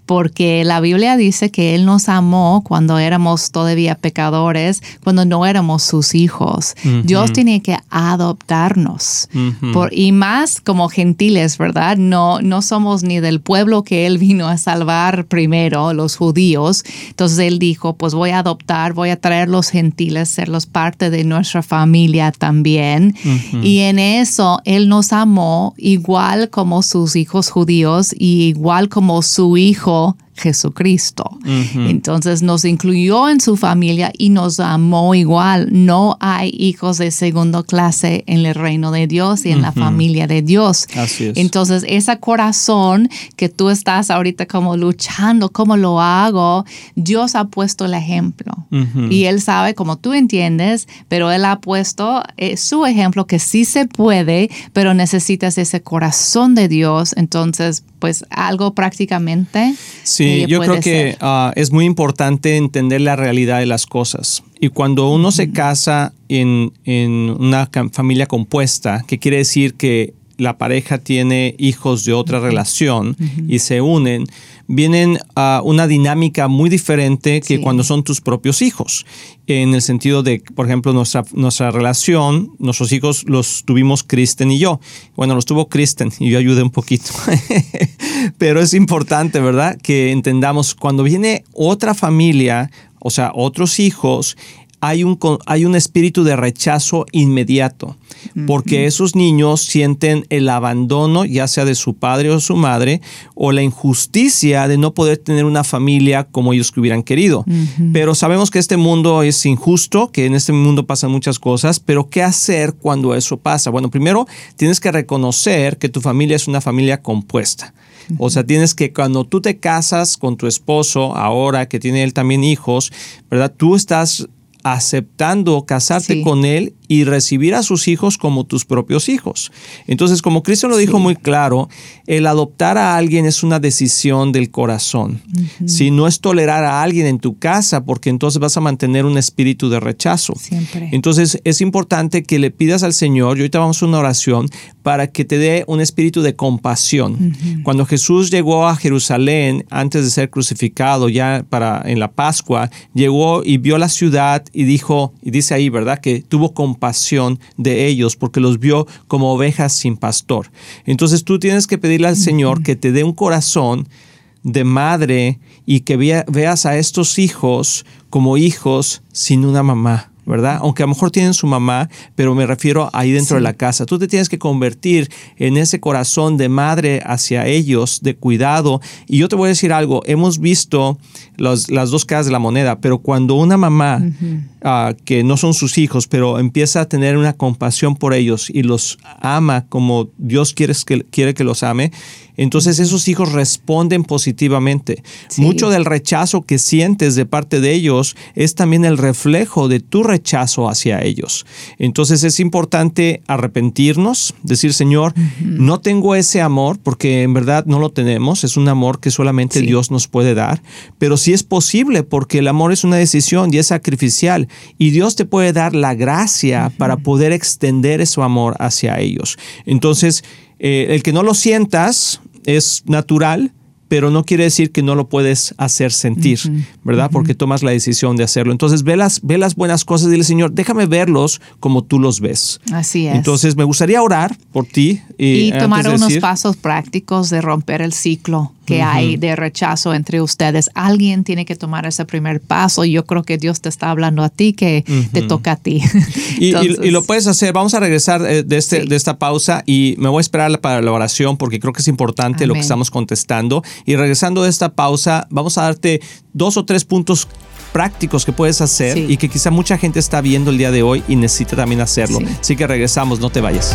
porque 0.06 0.64
la 0.64 0.80
Biblia 0.80 1.16
dice 1.16 1.50
que 1.50 1.74
Él 1.74 1.84
nos 1.84 2.08
amó 2.08 2.62
cuando 2.66 2.98
éramos 2.98 3.50
todavía 3.50 3.94
pecadores, 3.94 4.82
cuando 5.04 5.24
no 5.24 5.46
éramos 5.46 5.82
sus 5.82 6.14
hijos. 6.14 6.74
Dios 7.04 7.32
tiene 7.32 7.62
que 7.62 7.76
adoptarnos. 7.90 9.28
por, 9.72 9.92
y 9.92 10.12
más 10.12 10.60
como 10.60 10.88
gentiles, 10.88 11.58
¿verdad? 11.58 11.96
No, 11.96 12.40
no 12.40 12.62
somos 12.62 13.02
ni 13.02 13.20
del 13.20 13.40
pueblo 13.40 13.84
que 13.84 14.06
Él 14.06 14.18
vino 14.18 14.48
a 14.48 14.56
salvar 14.56 15.26
primero, 15.26 15.92
los 15.92 16.16
judíos. 16.16 16.84
Entonces 17.08 17.38
Él 17.38 17.58
dijo, 17.58 17.94
pues 17.94 18.14
voy 18.14 18.30
a 18.30 18.38
adoptar, 18.38 18.94
voy 18.94 19.10
a 19.10 19.20
traer 19.20 19.48
los 19.48 19.68
gentiles 19.68 20.21
serlos 20.28 20.66
parte 20.66 21.10
de 21.10 21.24
nuestra 21.24 21.62
familia 21.62 22.32
también. 22.32 23.14
Y 23.62 23.80
en 23.80 23.98
eso 23.98 24.60
Él 24.64 24.88
nos 24.88 25.12
amó 25.12 25.74
igual 25.76 26.50
como 26.50 26.82
sus 26.82 27.16
hijos 27.16 27.50
judíos 27.50 28.14
y 28.18 28.48
igual 28.48 28.88
como 28.88 29.22
su 29.22 29.56
hijo 29.56 30.16
Jesucristo. 30.34 31.38
Entonces 31.44 32.42
nos 32.42 32.64
incluyó 32.64 33.28
en 33.28 33.40
su 33.40 33.56
familia 33.56 34.12
y 34.16 34.30
nos 34.30 34.60
amó 34.60 35.14
igual. 35.14 35.68
No 35.70 36.16
hay 36.20 36.50
hijos 36.56 36.98
de 36.98 37.10
segundo 37.10 37.64
clase 37.64 38.24
en 38.26 38.46
el 38.46 38.54
reino 38.54 38.90
de 38.90 39.06
Dios 39.06 39.44
y 39.44 39.50
en 39.50 39.62
la 39.62 39.72
familia 39.72 40.26
de 40.26 40.42
Dios. 40.42 40.86
Así 40.96 41.26
es. 41.26 41.36
Entonces 41.36 41.84
ese 41.86 42.18
corazón 42.18 43.08
que 43.36 43.48
tú 43.48 43.70
estás 43.70 44.10
ahorita 44.10 44.46
como 44.46 44.76
luchando, 44.76 45.50
¿cómo 45.50 45.76
lo 45.76 46.00
hago? 46.00 46.64
Dios 46.94 47.34
ha 47.34 47.44
puesto 47.44 47.84
el 47.84 47.94
ejemplo. 47.94 48.52
Y 49.10 49.24
Él 49.24 49.40
sabe, 49.40 49.74
como 49.74 49.96
tú 49.96 50.14
entiendes, 50.14 50.88
pero 51.08 51.30
Él 51.30 51.44
ha 51.44 51.60
puesto 51.60 52.22
eh, 52.36 52.56
su 52.56 52.86
ejemplo 52.86 53.26
que 53.26 53.38
sí 53.38 53.64
se 53.64 53.86
puede, 53.86 54.50
pero 54.72 54.94
necesitas 54.94 55.58
ese 55.58 55.82
corazón 55.82 56.54
de 56.54 56.68
Dios. 56.68 57.14
Entonces, 57.16 57.84
pues 57.98 58.24
algo 58.30 58.74
prácticamente. 58.74 59.74
Sí, 60.02 60.21
yo 60.46 60.60
creo 60.60 60.80
que 60.80 61.16
ah, 61.20 61.52
es 61.56 61.72
muy 61.72 61.84
importante 61.84 62.56
entender 62.56 63.00
la 63.00 63.16
realidad 63.16 63.58
de 63.60 63.66
las 63.66 63.86
cosas. 63.86 64.42
Y 64.60 64.68
cuando 64.68 65.08
uno 65.10 65.32
se 65.32 65.50
casa 65.50 66.12
en, 66.28 66.72
una 66.86 67.68
familia 67.92 68.26
compuesta, 68.26 69.04
que 69.06 69.18
quiere 69.18 69.38
decir 69.38 69.74
que 69.74 70.14
la 70.38 70.58
pareja 70.58 70.98
tiene 70.98 71.54
hijos 71.58 72.04
de 72.04 72.12
otra 72.12 72.40
relación 72.40 73.16
y 73.48 73.58
se 73.60 73.80
unen, 73.80 74.24
vienen 74.66 75.18
a 75.34 75.60
una 75.64 75.86
dinámica 75.86 76.48
muy 76.48 76.70
diferente 76.70 77.40
que 77.40 77.60
cuando 77.60 77.84
son 77.84 78.04
tus 78.04 78.20
propios 78.20 78.62
hijos. 78.62 79.06
En 79.46 79.74
el 79.74 79.82
sentido 79.82 80.22
de, 80.22 80.42
por 80.54 80.66
ejemplo, 80.66 80.92
nuestra, 80.92 81.24
nuestra 81.32 81.70
relación, 81.70 82.52
nuestros 82.58 82.92
hijos 82.92 83.24
los 83.26 83.64
tuvimos 83.64 84.02
Kristen 84.02 84.50
y 84.50 84.58
yo. 84.58 84.80
Bueno, 85.16 85.34
los 85.34 85.46
tuvo 85.46 85.68
Kristen 85.68 86.12
y 86.18 86.30
yo 86.30 86.38
ayudé 86.38 86.62
un 86.62 86.70
poquito. 86.70 87.10
Pero 88.38 88.60
es 88.60 88.74
importante, 88.74 89.40
¿verdad? 89.40 89.76
Que 89.82 90.12
entendamos, 90.12 90.74
cuando 90.74 91.02
viene 91.02 91.44
otra 91.52 91.94
familia, 91.94 92.70
o 93.00 93.10
sea, 93.10 93.32
otros 93.34 93.80
hijos, 93.80 94.36
hay 94.84 95.04
un, 95.04 95.16
hay 95.46 95.64
un 95.64 95.76
espíritu 95.76 96.24
de 96.24 96.34
rechazo 96.34 97.06
inmediato, 97.12 97.96
porque 98.48 98.86
esos 98.86 99.14
niños 99.14 99.62
sienten 99.62 100.26
el 100.28 100.48
abandono, 100.48 101.24
ya 101.24 101.46
sea 101.46 101.64
de 101.64 101.76
su 101.76 101.94
padre 101.94 102.30
o 102.30 102.40
su 102.40 102.56
madre, 102.56 103.00
o 103.36 103.52
la 103.52 103.62
injusticia 103.62 104.66
de 104.66 104.78
no 104.78 104.92
poder 104.92 105.18
tener 105.18 105.44
una 105.44 105.62
familia 105.62 106.24
como 106.24 106.52
ellos 106.52 106.72
que 106.72 106.80
hubieran 106.80 107.04
querido. 107.04 107.44
Pero 107.92 108.16
sabemos 108.16 108.50
que 108.50 108.58
este 108.58 108.76
mundo 108.76 109.22
es 109.22 109.46
injusto, 109.46 110.10
que 110.10 110.26
en 110.26 110.34
este 110.34 110.52
mundo 110.52 110.84
pasan 110.84 111.12
muchas 111.12 111.38
cosas, 111.38 111.78
pero 111.78 112.10
¿qué 112.10 112.24
hacer 112.24 112.74
cuando 112.74 113.14
eso 113.14 113.36
pasa? 113.36 113.70
Bueno, 113.70 113.88
primero 113.88 114.26
tienes 114.56 114.80
que 114.80 114.90
reconocer 114.90 115.78
que 115.78 115.88
tu 115.88 116.00
familia 116.00 116.34
es 116.34 116.48
una 116.48 116.60
familia 116.60 117.02
compuesta. 117.02 117.72
O 118.18 118.30
sea, 118.30 118.44
tienes 118.44 118.74
que 118.74 118.92
cuando 118.92 119.24
tú 119.24 119.40
te 119.40 119.58
casas 119.58 120.16
con 120.16 120.36
tu 120.36 120.48
esposo, 120.48 121.14
ahora 121.14 121.68
que 121.68 121.78
tiene 121.78 122.02
él 122.02 122.12
también 122.12 122.42
hijos, 122.42 122.92
¿verdad? 123.30 123.54
Tú 123.56 123.76
estás 123.76 124.26
aceptando 124.62 125.64
casarte 125.66 126.22
con 126.22 126.44
él 126.44 126.74
y 126.92 127.04
recibir 127.04 127.54
a 127.54 127.62
sus 127.62 127.88
hijos 127.88 128.18
como 128.18 128.44
tus 128.44 128.66
propios 128.66 129.08
hijos. 129.08 129.50
Entonces, 129.86 130.20
como 130.20 130.42
Cristo 130.42 130.68
lo 130.68 130.76
dijo 130.76 130.98
muy 130.98 131.16
claro, 131.16 131.70
el 132.06 132.26
adoptar 132.26 132.76
a 132.76 132.98
alguien 132.98 133.24
es 133.24 133.42
una 133.42 133.58
decisión 133.60 134.30
del 134.30 134.50
corazón. 134.50 135.22
Si 135.64 135.90
no 135.90 136.06
es 136.06 136.20
tolerar 136.20 136.64
a 136.64 136.82
alguien 136.82 137.06
en 137.06 137.18
tu 137.18 137.38
casa, 137.38 137.86
porque 137.86 138.10
entonces 138.10 138.40
vas 138.40 138.58
a 138.58 138.60
mantener 138.60 139.06
un 139.06 139.16
espíritu 139.16 139.70
de 139.70 139.80
rechazo. 139.80 140.34
Entonces, 140.90 141.40
es 141.44 141.62
importante 141.62 142.24
que 142.24 142.38
le 142.38 142.50
pidas 142.50 142.82
al 142.82 142.92
Señor, 142.92 143.38
y 143.38 143.40
ahorita 143.40 143.58
vamos 143.58 143.82
a 143.82 143.86
una 143.86 144.00
oración, 144.00 144.50
para 144.82 145.06
que 145.06 145.24
te 145.24 145.38
dé 145.38 145.64
un 145.68 145.80
espíritu 145.80 146.20
de 146.20 146.36
compasión. 146.36 147.34
Cuando 147.64 147.86
Jesús 147.86 148.30
llegó 148.30 148.66
a 148.68 148.76
Jerusalén 148.76 149.64
antes 149.70 150.04
de 150.04 150.10
ser 150.10 150.28
crucificado, 150.28 151.08
ya 151.08 151.46
para 151.48 151.80
en 151.86 151.98
la 151.98 152.12
Pascua, 152.12 152.68
llegó 152.92 153.42
y 153.42 153.56
vio 153.56 153.78
la 153.78 153.88
ciudad 153.88 154.44
y 154.52 154.64
dijo, 154.64 155.14
y 155.22 155.30
dice 155.30 155.54
ahí, 155.54 155.70
¿verdad? 155.70 156.00
Que 156.00 156.20
tuvo 156.20 156.52
compasión 156.52 156.81
pasión 156.82 157.38
de 157.56 157.86
ellos 157.86 158.16
porque 158.16 158.40
los 158.40 158.58
vio 158.58 158.88
como 159.06 159.32
ovejas 159.32 159.72
sin 159.72 159.96
pastor. 159.96 160.50
Entonces 160.84 161.22
tú 161.22 161.38
tienes 161.38 161.68
que 161.68 161.78
pedirle 161.78 162.08
al 162.08 162.16
Señor 162.16 162.64
que 162.64 162.74
te 162.74 162.90
dé 162.90 163.04
un 163.04 163.12
corazón 163.12 163.86
de 164.42 164.64
madre 164.64 165.38
y 165.64 165.82
que 165.82 165.96
veas 165.96 166.66
a 166.66 166.76
estos 166.76 167.20
hijos 167.20 167.86
como 168.10 168.36
hijos 168.36 169.02
sin 169.12 169.44
una 169.44 169.62
mamá. 169.62 170.08
¿verdad? 170.24 170.58
Aunque 170.60 170.82
a 170.82 170.86
lo 170.86 170.94
mejor 170.94 171.10
tienen 171.10 171.34
su 171.34 171.46
mamá, 171.46 171.88
pero 172.14 172.34
me 172.34 172.46
refiero 172.46 172.90
ahí 172.92 173.10
dentro 173.10 173.36
de 173.36 173.42
la 173.42 173.54
casa. 173.54 173.86
Tú 173.86 173.98
te 173.98 174.06
tienes 174.06 174.28
que 174.28 174.38
convertir 174.38 175.10
en 175.36 175.56
ese 175.56 175.80
corazón 175.80 176.36
de 176.36 176.48
madre 176.48 177.02
hacia 177.04 177.46
ellos, 177.46 178.00
de 178.02 178.14
cuidado. 178.16 178.80
Y 179.08 179.18
yo 179.18 179.28
te 179.28 179.36
voy 179.36 179.46
a 179.46 179.48
decir 179.48 179.72
algo, 179.72 180.02
hemos 180.06 180.38
visto 180.38 180.98
las 181.36 181.90
dos 181.90 182.04
caras 182.04 182.26
de 182.26 182.32
la 182.32 182.38
moneda, 182.38 182.80
pero 182.80 182.98
cuando 182.98 183.34
una 183.34 183.56
mamá 183.56 184.02
ah, 184.62 184.94
que 185.04 185.24
no 185.24 185.36
son 185.36 185.54
sus 185.54 185.78
hijos, 185.78 186.06
pero 186.06 186.38
empieza 186.38 186.82
a 186.82 186.88
tener 186.88 187.16
una 187.16 187.32
compasión 187.32 187.96
por 187.96 188.14
ellos 188.14 188.50
y 188.50 188.62
los 188.62 188.98
ama 189.20 189.66
como 189.68 190.10
Dios 190.18 190.52
quiere 190.52 190.74
que, 190.86 191.04
quiere 191.04 191.34
que 191.34 191.44
los 191.44 191.62
ame, 191.62 191.90
entonces 192.36 192.78
esos 192.78 193.08
hijos 193.08 193.32
responden 193.32 194.04
positivamente. 194.04 195.02
Mucho 195.36 195.70
del 195.70 195.84
rechazo 195.84 196.42
que 196.42 196.58
sientes 196.58 197.14
de 197.14 197.26
parte 197.26 197.60
de 197.60 197.72
ellos 197.72 198.16
es 198.34 198.54
también 198.54 198.84
el 198.84 198.98
reflejo 198.98 199.68
de 199.68 199.80
tu 199.80 200.02
rechazo 200.02 200.68
hacia 200.68 201.02
ellos. 201.02 201.46
Entonces 201.78 202.24
es 202.24 202.40
importante 202.40 203.22
arrepentirnos, 203.26 204.34
decir, 204.42 204.72
Señor, 204.72 205.14
no 205.40 205.80
tengo 205.80 206.14
ese 206.14 206.40
amor 206.40 206.78
porque 206.82 207.22
en 207.22 207.34
verdad 207.34 207.66
no 207.66 207.78
lo 207.78 207.90
tenemos, 207.90 208.44
es 208.44 208.56
un 208.56 208.68
amor 208.68 209.00
que 209.00 209.10
solamente 209.10 209.60
Dios 209.60 209.90
nos 209.90 210.08
puede 210.08 210.34
dar, 210.34 210.62
pero 210.98 211.16
sí 211.22 211.32
es 211.32 211.42
posible 211.42 212.02
porque 212.02 212.38
el 212.38 212.48
amor 212.48 212.72
es 212.72 212.84
una 212.84 212.96
decisión 212.96 213.52
y 213.52 213.58
es 213.58 213.68
sacrificial 213.68 214.48
y 214.78 214.90
Dios 214.90 215.16
te 215.16 215.24
puede 215.24 215.52
dar 215.52 215.74
la 215.74 215.94
gracia 215.94 216.72
para 216.76 216.96
poder 216.96 217.32
extender 217.32 218.00
ese 218.00 218.20
amor 218.20 218.56
hacia 218.58 218.98
ellos. 218.98 219.38
Entonces, 219.64 220.24
eh, 220.58 220.88
el 220.90 221.02
que 221.02 221.12
no 221.12 221.22
lo 221.22 221.34
sientas 221.34 222.20
es 222.44 222.82
natural, 222.86 223.52
pero 223.92 224.10
no 224.10 224.24
quiere 224.24 224.44
decir 224.44 224.72
que 224.72 224.82
no 224.82 224.94
lo 224.94 225.10
puedes 225.10 225.54
hacer 225.58 225.92
sentir, 225.92 226.38
¿verdad? 226.82 227.10
Porque 227.12 227.34
tomas 227.34 227.62
la 227.62 227.72
decisión 227.72 228.16
de 228.16 228.24
hacerlo. 228.24 228.50
Entonces, 228.50 228.84
ve 228.84 228.96
las, 228.96 229.20
ve 229.22 229.36
las 229.36 229.54
buenas 229.54 229.84
cosas 229.84 230.08
y 230.08 230.12
dile, 230.12 230.24
Señor, 230.24 230.52
déjame 230.52 230.86
verlos 230.86 231.42
como 231.60 231.84
tú 231.84 231.98
los 231.98 232.20
ves. 232.20 232.58
Así 232.72 233.06
es. 233.06 233.16
Entonces, 233.16 233.54
me 233.54 233.64
gustaría 233.64 234.00
orar 234.00 234.34
por 234.50 234.64
ti. 234.64 235.02
Y, 235.18 235.48
y 235.48 235.52
tomar 235.52 235.86
unos 235.90 236.16
pasos 236.18 236.56
prácticos 236.56 237.28
de 237.28 237.42
romper 237.42 237.82
el 237.82 237.92
ciclo 237.92 238.54
que 238.64 238.82
hay 238.82 239.16
de 239.16 239.36
rechazo 239.36 239.94
entre 239.94 240.20
ustedes. 240.20 240.70
Alguien 240.74 241.24
tiene 241.24 241.44
que 241.44 241.56
tomar 241.56 241.86
ese 241.86 242.04
primer 242.04 242.40
paso. 242.40 242.84
Yo 242.84 243.04
creo 243.04 243.22
que 243.22 243.38
Dios 243.38 243.60
te 243.60 243.68
está 243.68 243.90
hablando 243.90 244.22
a 244.22 244.28
ti, 244.28 244.52
que 244.52 244.84
te 245.12 245.22
toca 245.22 245.52
a 245.52 245.56
ti. 245.56 245.82
y, 246.38 246.52
lo 246.90 247.02
puedes 247.04 247.26
hacer. 247.26 247.52
Vamos 247.52 247.74
a 247.74 247.80
regresar 247.80 248.24
eh, 248.26 248.42
de, 248.42 248.56
este, 248.56 248.84
de 248.84 248.96
esta 248.96 249.18
pausa 249.18 249.62
y 249.66 249.96
me 249.98 250.08
voy 250.08 250.18
a 250.18 250.22
esperar 250.22 250.60
para 250.60 250.82
la 250.82 250.92
oración 250.92 251.36
porque 251.36 251.60
creo 251.60 251.72
que 251.72 251.80
es 251.80 251.88
importante 251.88 252.46
lo 252.46 252.54
que 252.54 252.60
estamos 252.60 252.90
contestando. 252.90 253.62
Y 253.84 253.96
regresando 253.96 254.42
de 254.42 254.50
esta 254.50 254.74
pausa, 254.74 255.26
vamos 255.30 255.58
a 255.58 255.62
darte 255.62 256.00
dos 256.32 256.56
o 256.56 256.64
tres 256.64 256.84
puntos 256.84 257.28
prácticos 257.72 258.24
que 258.24 258.32
puedes 258.32 258.60
hacer 258.60 258.98
y 258.98 259.16
que 259.16 259.28
quizá 259.28 259.50
mucha 259.50 259.78
gente 259.78 259.98
está 259.98 260.20
viendo 260.20 260.50
el 260.50 260.58
día 260.58 260.70
de 260.70 260.82
hoy 260.82 261.02
y 261.08 261.16
necesita 261.16 261.56
también 261.56 261.80
hacerlo. 261.80 262.18
Así 262.40 262.54
que 262.54 262.66
regresamos, 262.66 263.18
no 263.18 263.30
te 263.30 263.40
vayas. 263.40 263.74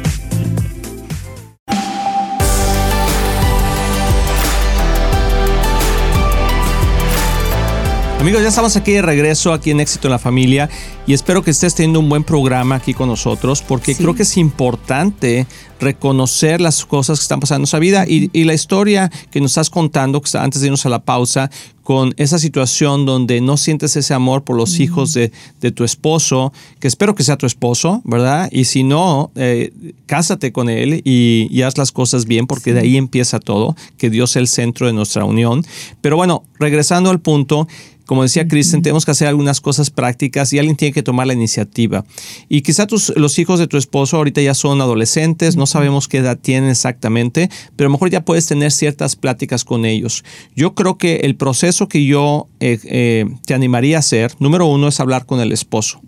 Amigos, 8.21 8.43
ya 8.43 8.49
estamos 8.49 8.75
aquí 8.75 8.91
de 8.91 9.01
regreso, 9.01 9.51
aquí 9.51 9.71
en 9.71 9.79
Éxito 9.79 10.07
en 10.07 10.11
la 10.11 10.19
Familia, 10.19 10.69
y 11.07 11.13
espero 11.13 11.41
que 11.41 11.49
estés 11.49 11.73
teniendo 11.73 11.99
un 11.99 12.07
buen 12.07 12.23
programa 12.23 12.75
aquí 12.75 12.93
con 12.93 13.09
nosotros, 13.09 13.63
porque 13.63 13.95
creo 13.95 14.13
que 14.13 14.21
es 14.21 14.37
importante 14.37 15.47
reconocer 15.79 16.61
las 16.61 16.85
cosas 16.85 17.17
que 17.17 17.23
están 17.23 17.39
pasando 17.39 17.57
en 17.57 17.61
nuestra 17.61 17.79
vida 17.79 18.05
y, 18.07 18.43
la 18.43 18.53
historia 18.53 19.11
que 19.31 19.41
nos 19.41 19.51
estás 19.51 19.71
contando, 19.71 20.21
que 20.21 20.37
antes 20.37 20.61
de 20.61 20.67
irnos 20.67 20.85
a 20.85 20.89
la 20.89 21.03
pausa, 21.03 21.49
con 21.81 22.13
esa 22.17 22.37
situación 22.37 23.07
donde 23.07 23.41
no 23.41 23.57
sientes 23.57 23.95
ese 23.95 24.13
amor 24.13 24.43
por 24.43 24.55
los 24.55 24.79
hijos 24.79 25.13
de, 25.13 25.31
tu 25.71 25.83
esposo, 25.83 26.53
que 26.79 26.87
espero 26.87 27.15
que 27.15 27.23
sea 27.23 27.37
tu 27.37 27.47
esposo, 27.47 28.01
¿verdad? 28.05 28.49
Y 28.51 28.65
si 28.65 28.83
no, 28.83 29.31
eh, 29.35 29.73
cásate 30.05 30.51
con 30.51 30.69
él 30.69 31.01
y, 31.03 31.61
haz 31.63 31.79
las 31.79 31.91
cosas 31.91 32.25
bien, 32.25 32.45
porque 32.45 32.73
de 32.73 32.81
ahí 32.81 32.97
empieza 32.97 33.39
todo, 33.39 33.75
que 33.97 34.11
Dios 34.11 34.31
es 34.31 34.35
el 34.37 34.47
centro 34.47 34.85
de 34.85 34.93
nuestra 34.93 35.25
unión. 35.25 35.65
Pero 36.01 36.15
bueno, 36.15 36.43
regresando 36.59 37.09
al 37.09 37.19
punto, 37.19 37.67
como 38.11 38.23
decía 38.23 38.45
Kristen, 38.45 38.81
tenemos 38.81 39.05
que 39.05 39.11
hacer 39.11 39.29
algunas 39.29 39.61
cosas 39.61 39.89
prácticas 39.89 40.51
y 40.51 40.59
alguien 40.59 40.75
tiene 40.75 40.91
que 40.91 41.01
tomar 41.01 41.27
la 41.27 41.33
iniciativa. 41.33 42.03
Y 42.49 42.59
quizá 42.59 42.85
tus, 42.85 43.13
los 43.15 43.39
hijos 43.39 43.57
de 43.57 43.67
tu 43.67 43.77
esposo 43.77 44.17
ahorita 44.17 44.41
ya 44.41 44.53
son 44.53 44.81
adolescentes, 44.81 45.55
no 45.55 45.65
sabemos 45.65 46.09
qué 46.09 46.17
edad 46.17 46.37
tienen 46.37 46.69
exactamente, 46.69 47.49
pero 47.77 47.87
a 47.87 47.89
lo 47.89 47.93
mejor 47.93 48.09
ya 48.09 48.25
puedes 48.25 48.47
tener 48.47 48.73
ciertas 48.73 49.15
pláticas 49.15 49.63
con 49.63 49.85
ellos. 49.85 50.25
Yo 50.57 50.75
creo 50.75 50.97
que 50.97 51.21
el 51.23 51.37
proceso 51.37 51.87
que 51.87 52.05
yo 52.05 52.49
eh, 52.59 52.79
eh, 52.83 53.27
te 53.45 53.53
animaría 53.53 53.95
a 53.95 53.99
hacer, 53.99 54.33
número 54.39 54.65
uno, 54.65 54.89
es 54.89 54.99
hablar 54.99 55.25
con 55.25 55.39
el 55.39 55.53
esposo 55.53 56.01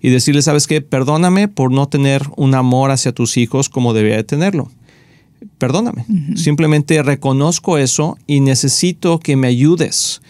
y 0.00 0.10
decirle, 0.10 0.40
¿sabes 0.40 0.68
qué? 0.68 0.82
Perdóname 0.82 1.48
por 1.48 1.72
no 1.72 1.88
tener 1.88 2.22
un 2.36 2.54
amor 2.54 2.92
hacia 2.92 3.10
tus 3.10 3.38
hijos 3.38 3.68
como 3.68 3.92
debía 3.92 4.14
de 4.14 4.22
tenerlo 4.22 4.70
perdóname. 5.58 6.06
Simplemente 6.36 7.02
reconozco 7.02 7.76
eso 7.76 8.16
y 8.26 8.40
necesito 8.40 9.18
que 9.20 9.36
me 9.36 9.48
ayudes 9.48 10.22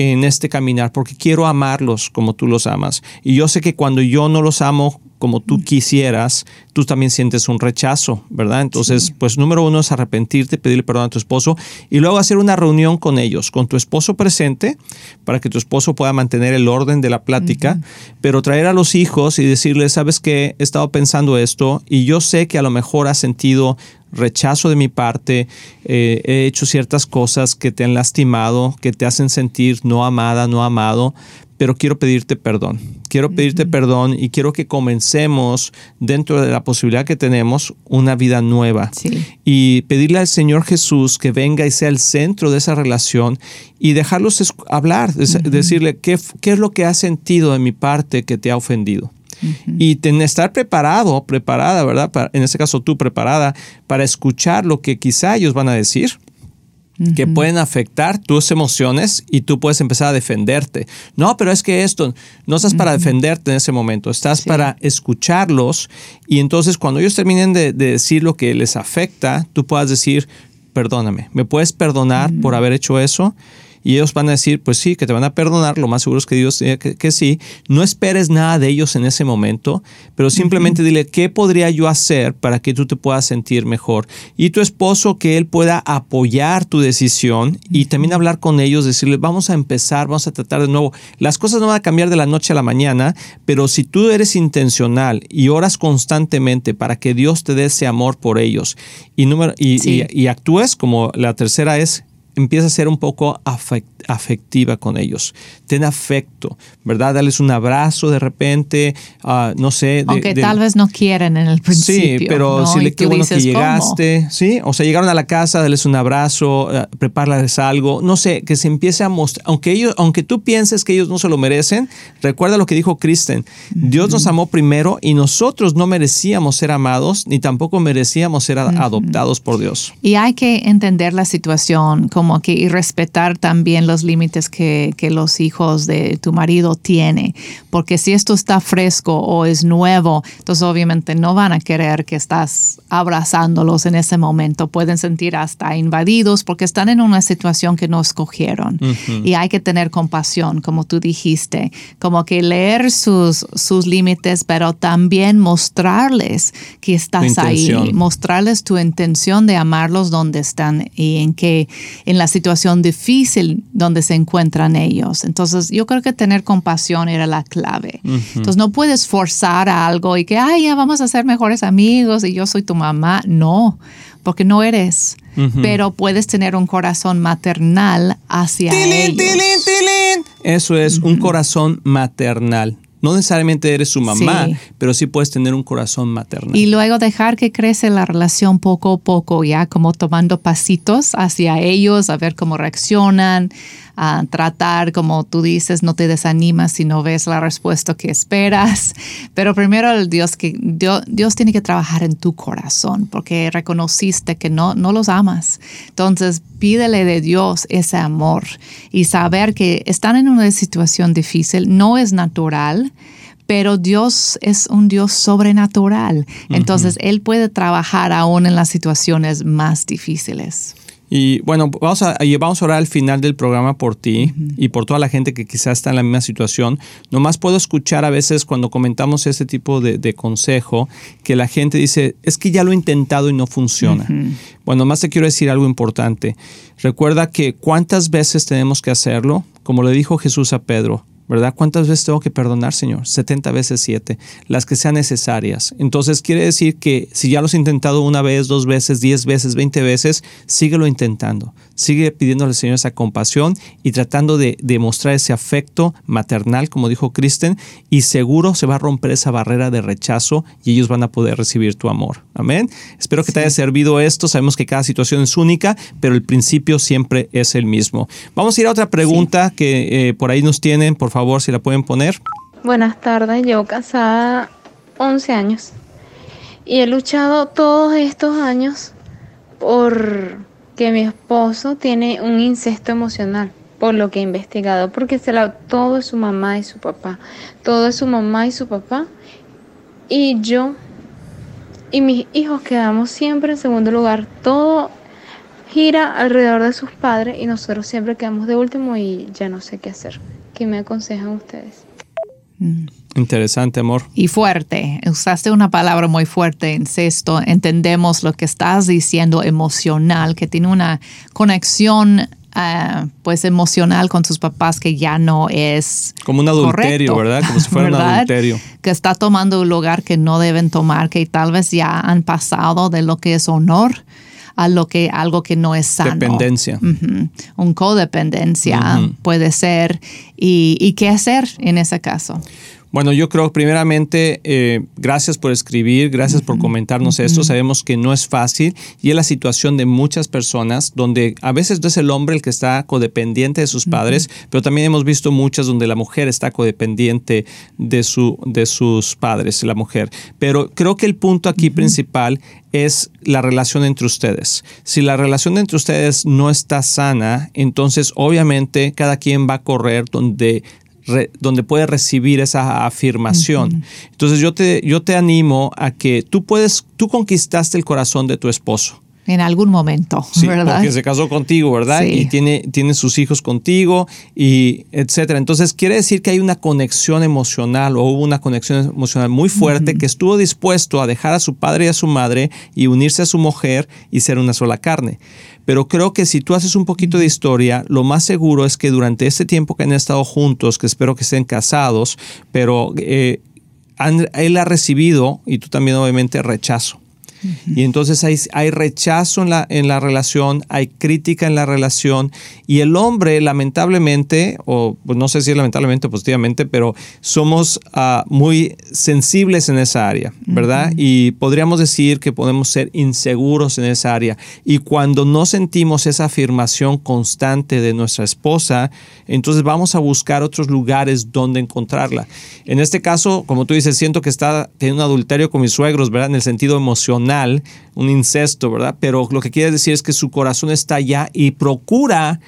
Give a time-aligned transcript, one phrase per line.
[0.00, 3.02] en este caminar porque quiero amarlos como tú los amas.
[3.22, 7.48] Y yo sé que cuando yo no los amo como tú quisieras, tú también sientes
[7.48, 8.62] un rechazo, ¿verdad?
[8.62, 11.56] Entonces, pues número uno es arrepentirte, pedirle perdón a tu esposo
[11.90, 14.78] y luego hacer una reunión con ellos, con tu esposo presente,
[15.24, 17.78] para que tu esposo pueda mantener el orden de la plática,
[18.22, 22.22] pero traer a los hijos y decirles, sabes que he estado pensando esto y yo
[22.22, 23.76] sé que a lo mejor has sentido
[24.12, 25.48] rechazo de mi parte,
[25.84, 30.48] eh, he hecho ciertas cosas que te han lastimado, que te hacen sentir no amada,
[30.48, 31.14] no amado,
[31.60, 32.80] pero quiero pedirte perdón.
[33.10, 38.40] Quiero pedirte perdón y quiero que comencemos dentro de la posibilidad que tenemos una vida
[38.40, 38.90] nueva.
[39.44, 43.38] Y pedirle al Señor Jesús que venga y sea el centro de esa relación
[43.78, 48.38] y dejarlos hablar, decirle qué, qué es lo que has sentido de mi parte que
[48.38, 49.12] te ha ofendido.
[49.66, 52.10] Y estar preparado, preparada, ¿verdad?
[52.32, 53.54] en este caso tú preparada
[53.86, 56.12] para escuchar lo que quizá ellos van a decir
[57.16, 60.86] que pueden afectar tus emociones y tú puedes empezar a defenderte.
[61.16, 62.14] No, pero es que esto,
[62.46, 65.88] no estás para defenderte en ese momento, estás para escucharlos
[66.26, 70.28] y entonces cuando ellos terminen de, decir lo que les afecta, tú puedas decir,
[70.72, 73.34] perdóname, ¿me puedes perdonar por haber hecho eso?
[73.82, 76.18] Y ellos van a decir, pues sí, que te van a perdonar, lo más seguro
[76.18, 77.40] es que Dios diga que, sí.
[77.68, 79.82] No esperes nada de ellos en ese momento,
[80.14, 84.06] pero simplemente dile, ¿qué podría yo hacer para que tú te puedas sentir mejor?
[84.36, 89.16] Y tu esposo, que él pueda apoyar tu decisión y también hablar con ellos, decirle,
[89.16, 90.92] vamos a empezar, vamos a tratar de nuevo.
[91.18, 94.10] Las cosas no van a cambiar de la noche a la mañana, pero si tú
[94.10, 98.76] eres intencional y oras constantemente para que Dios te dé ese amor por ellos
[99.16, 102.04] y, número, y actúes como la tercera es
[102.36, 103.40] empieza a ser un poco
[104.08, 105.34] afectiva con ellos.
[105.66, 107.14] Ten afecto, ¿verdad?
[107.14, 110.04] Dales un abrazo de repente, ah, no sé.
[110.06, 112.18] Aunque tal vez no quieren en el principio.
[112.18, 114.60] Sí, pero si le qué bueno que llegaste, ¿sí?
[114.64, 118.56] O sea, llegaron a la casa, dales un abrazo, uh, prepárales algo, no sé, que
[118.56, 121.88] se empiece a mostrar, aunque ellos, aunque tú pienses que ellos no se lo merecen,
[122.22, 127.26] recuerda lo que dijo Kristen, Dios nos amó primero y nosotros no merecíamos ser amados
[127.26, 129.94] ni tampoco merecíamos ser adoptados por Dios.
[130.02, 135.10] Y hay que entender la situación como que y respetar también los límites que, que,
[135.10, 137.34] los hijos de tu marido tienen.
[137.70, 142.16] Porque si esto está fresco o es nuevo, entonces obviamente no van a querer que
[142.16, 144.66] estás abrazándolos en ese momento.
[144.66, 148.78] Pueden sentir hasta invadidos porque están en una situación que no escogieron.
[149.24, 154.74] Y hay que tener compasión, como tú dijiste, como que leer sus, sus límites, pero
[154.74, 161.66] también mostrarles que estás ahí, mostrarles tu intención de amarlos donde están y en que
[162.10, 165.22] en la situación difícil donde se encuentran ellos.
[165.22, 168.00] Entonces, yo creo que tener compasión era la clave.
[168.02, 172.32] Entonces, no puedes forzar algo y que, ay, ya vamos a ser mejores amigos y
[172.32, 173.22] yo soy tu mamá.
[173.26, 173.78] No,
[174.24, 175.16] porque no eres.
[175.62, 179.16] Pero puedes tener un corazón maternal hacia ellos.
[180.42, 182.76] Eso es un corazón maternal.
[183.02, 186.54] No necesariamente eres su mamá, pero sí puedes tener un corazón maternal.
[186.54, 191.58] Y luego dejar que crece la relación poco a poco, ya como tomando pasitos hacia
[191.60, 193.50] ellos, a ver cómo reaccionan,
[194.02, 198.94] a tratar, como tú dices, no te desanimas si no ves la respuesta que esperas.
[199.34, 204.36] Pero primero el Dios, que, Dios, Dios tiene que trabajar en tu corazón porque reconociste
[204.36, 205.60] que no, no los amas.
[205.88, 208.46] Entonces pídele de Dios ese amor
[208.90, 212.92] y saber que están en una situación difícil no es natural
[213.46, 216.24] pero Dios es un Dios sobrenatural.
[216.50, 220.76] Entonces, Él puede trabajar aún en las situaciones más difíciles.
[221.12, 224.86] Y bueno, vamos a, vamos a orar al final del programa por ti y por
[224.86, 226.78] toda la gente que quizás está en la misma situación.
[227.10, 230.88] Nomás puedo escuchar a veces cuando comentamos ese tipo de, consejo
[231.24, 234.06] que la gente dice, es que ya lo he intentado y no funciona.
[234.64, 236.36] Bueno, más te quiero decir algo importante.
[236.80, 241.54] Recuerda que cuántas veces tenemos que hacerlo, como le dijo Jesús a Pedro, ¿verdad?
[241.54, 243.06] ¿Cuántas veces tengo que perdonar, Señor?
[243.06, 245.76] 70 veces 7, las que sean necesarias.
[245.78, 249.54] Entonces quiere decir que si ya lo has intentado una vez, dos veces, diez veces,
[249.54, 251.54] veinte veces, síguelo intentando.
[251.80, 257.12] Sigue pidiéndole al Señor esa compasión y tratando de demostrar ese afecto maternal, como dijo
[257.12, 257.56] Kristen,
[257.88, 261.36] y seguro se va a romper esa barrera de rechazo y ellos van a poder
[261.36, 262.24] recibir tu amor.
[262.34, 262.68] Amén.
[262.98, 264.26] Espero que te haya servido esto.
[264.26, 268.08] Sabemos que cada situación es única, pero el principio siempre es el mismo.
[268.34, 271.42] Vamos a ir a otra pregunta que eh, por ahí nos tienen, por favor favor,
[271.42, 272.18] si la pueden poner.
[272.64, 274.48] Buenas tardes, yo casada
[274.96, 275.72] 11 años
[276.64, 278.92] y he luchado todos estos años
[279.58, 280.38] por
[280.80, 285.52] que mi esposo tiene un incesto emocional, por lo que he investigado, porque se la,
[285.52, 287.18] todo es su mamá y su papá,
[287.62, 289.04] todo es su mamá y su papá,
[290.08, 290.72] y yo
[291.92, 294.88] y mis hijos quedamos siempre en segundo lugar, todo
[295.70, 299.76] gira alrededor de sus padres y nosotros siempre quedamos de último y ya no sé
[299.76, 300.18] qué hacer.
[300.54, 301.84] ¿Qué me aconsejan ustedes?
[302.58, 302.86] Mm.
[303.14, 304.04] Interesante, amor.
[304.14, 305.00] Y fuerte.
[305.06, 307.40] Usaste una palabra muy fuerte, incesto.
[307.44, 311.00] Entendemos lo que estás diciendo emocional, que tiene una
[311.32, 317.42] conexión eh, pues emocional con sus papás que ya no es como un adulterio, ¿verdad?
[317.46, 318.60] Como si fuera un adulterio.
[318.80, 322.90] Que está tomando un lugar que no deben tomar, que tal vez ya han pasado
[322.90, 324.04] de lo que es honor
[324.56, 326.10] a lo que, algo que no es sano.
[326.10, 326.78] Dependencia.
[327.56, 330.00] Un codependencia puede ser.
[330.36, 332.40] Y, ¿Y qué hacer en ese caso?
[332.92, 337.44] Bueno, yo creo primeramente, eh, gracias por escribir, gracias por comentarnos esto.
[337.44, 341.80] Sabemos que no es fácil y es la situación de muchas personas donde a veces
[341.80, 345.30] no es el hombre el que está codependiente de sus padres, pero también hemos visto
[345.30, 347.46] muchas donde la mujer está codependiente
[347.78, 350.10] de, su, de sus padres, la mujer.
[350.40, 352.40] Pero creo que el punto aquí principal
[352.72, 354.64] es la relación entre ustedes.
[354.82, 360.06] Si la relación entre ustedes no está sana, entonces obviamente cada quien va a correr
[360.10, 360.64] donde
[361.40, 363.84] donde puede recibir esa afirmación.
[364.10, 368.36] Entonces yo te, yo te animo a que tú puedes, tú conquistaste el corazón de
[368.36, 372.02] tu esposo en algún momento, sí, Porque se casó contigo, ¿verdad?
[372.02, 375.38] Y tiene, tiene sus hijos contigo y etcétera.
[375.38, 379.94] Entonces quiere decir que hay una conexión emocional o hubo una conexión emocional muy fuerte
[379.94, 383.26] que estuvo dispuesto a dejar a su padre y a su madre y unirse a
[383.26, 385.18] su mujer y ser una sola carne.
[385.64, 388.90] Pero creo que si tú haces un poquito de historia, lo más seguro es que
[388.90, 392.18] durante este tiempo que han estado juntos, que espero que estén casados,
[392.50, 393.42] pero eh,
[394.34, 397.00] él ha recibido, y tú también obviamente, rechazo.
[397.66, 402.30] Y entonces hay, hay rechazo en la, en la relación, hay crítica en la relación
[402.66, 408.24] y el hombre lamentablemente, o pues no sé si lamentablemente o positivamente, pero somos ah,
[408.28, 410.92] muy sensibles en esa área, ¿verdad?
[410.96, 414.36] Y podríamos decir que podemos ser inseguros en esa área.
[414.64, 418.90] Y cuando no sentimos esa afirmación constante de nuestra esposa,
[419.26, 422.26] entonces vamos a buscar otros lugares donde encontrarla.
[422.66, 426.10] En este caso, como tú dices, siento que está teniendo un adulterio con mis suegros,
[426.10, 426.28] ¿verdad?
[426.28, 427.29] En el sentido emocional
[427.94, 428.96] un incesto, ¿verdad?
[429.00, 432.40] Pero lo que quiere decir es que su corazón está allá y procura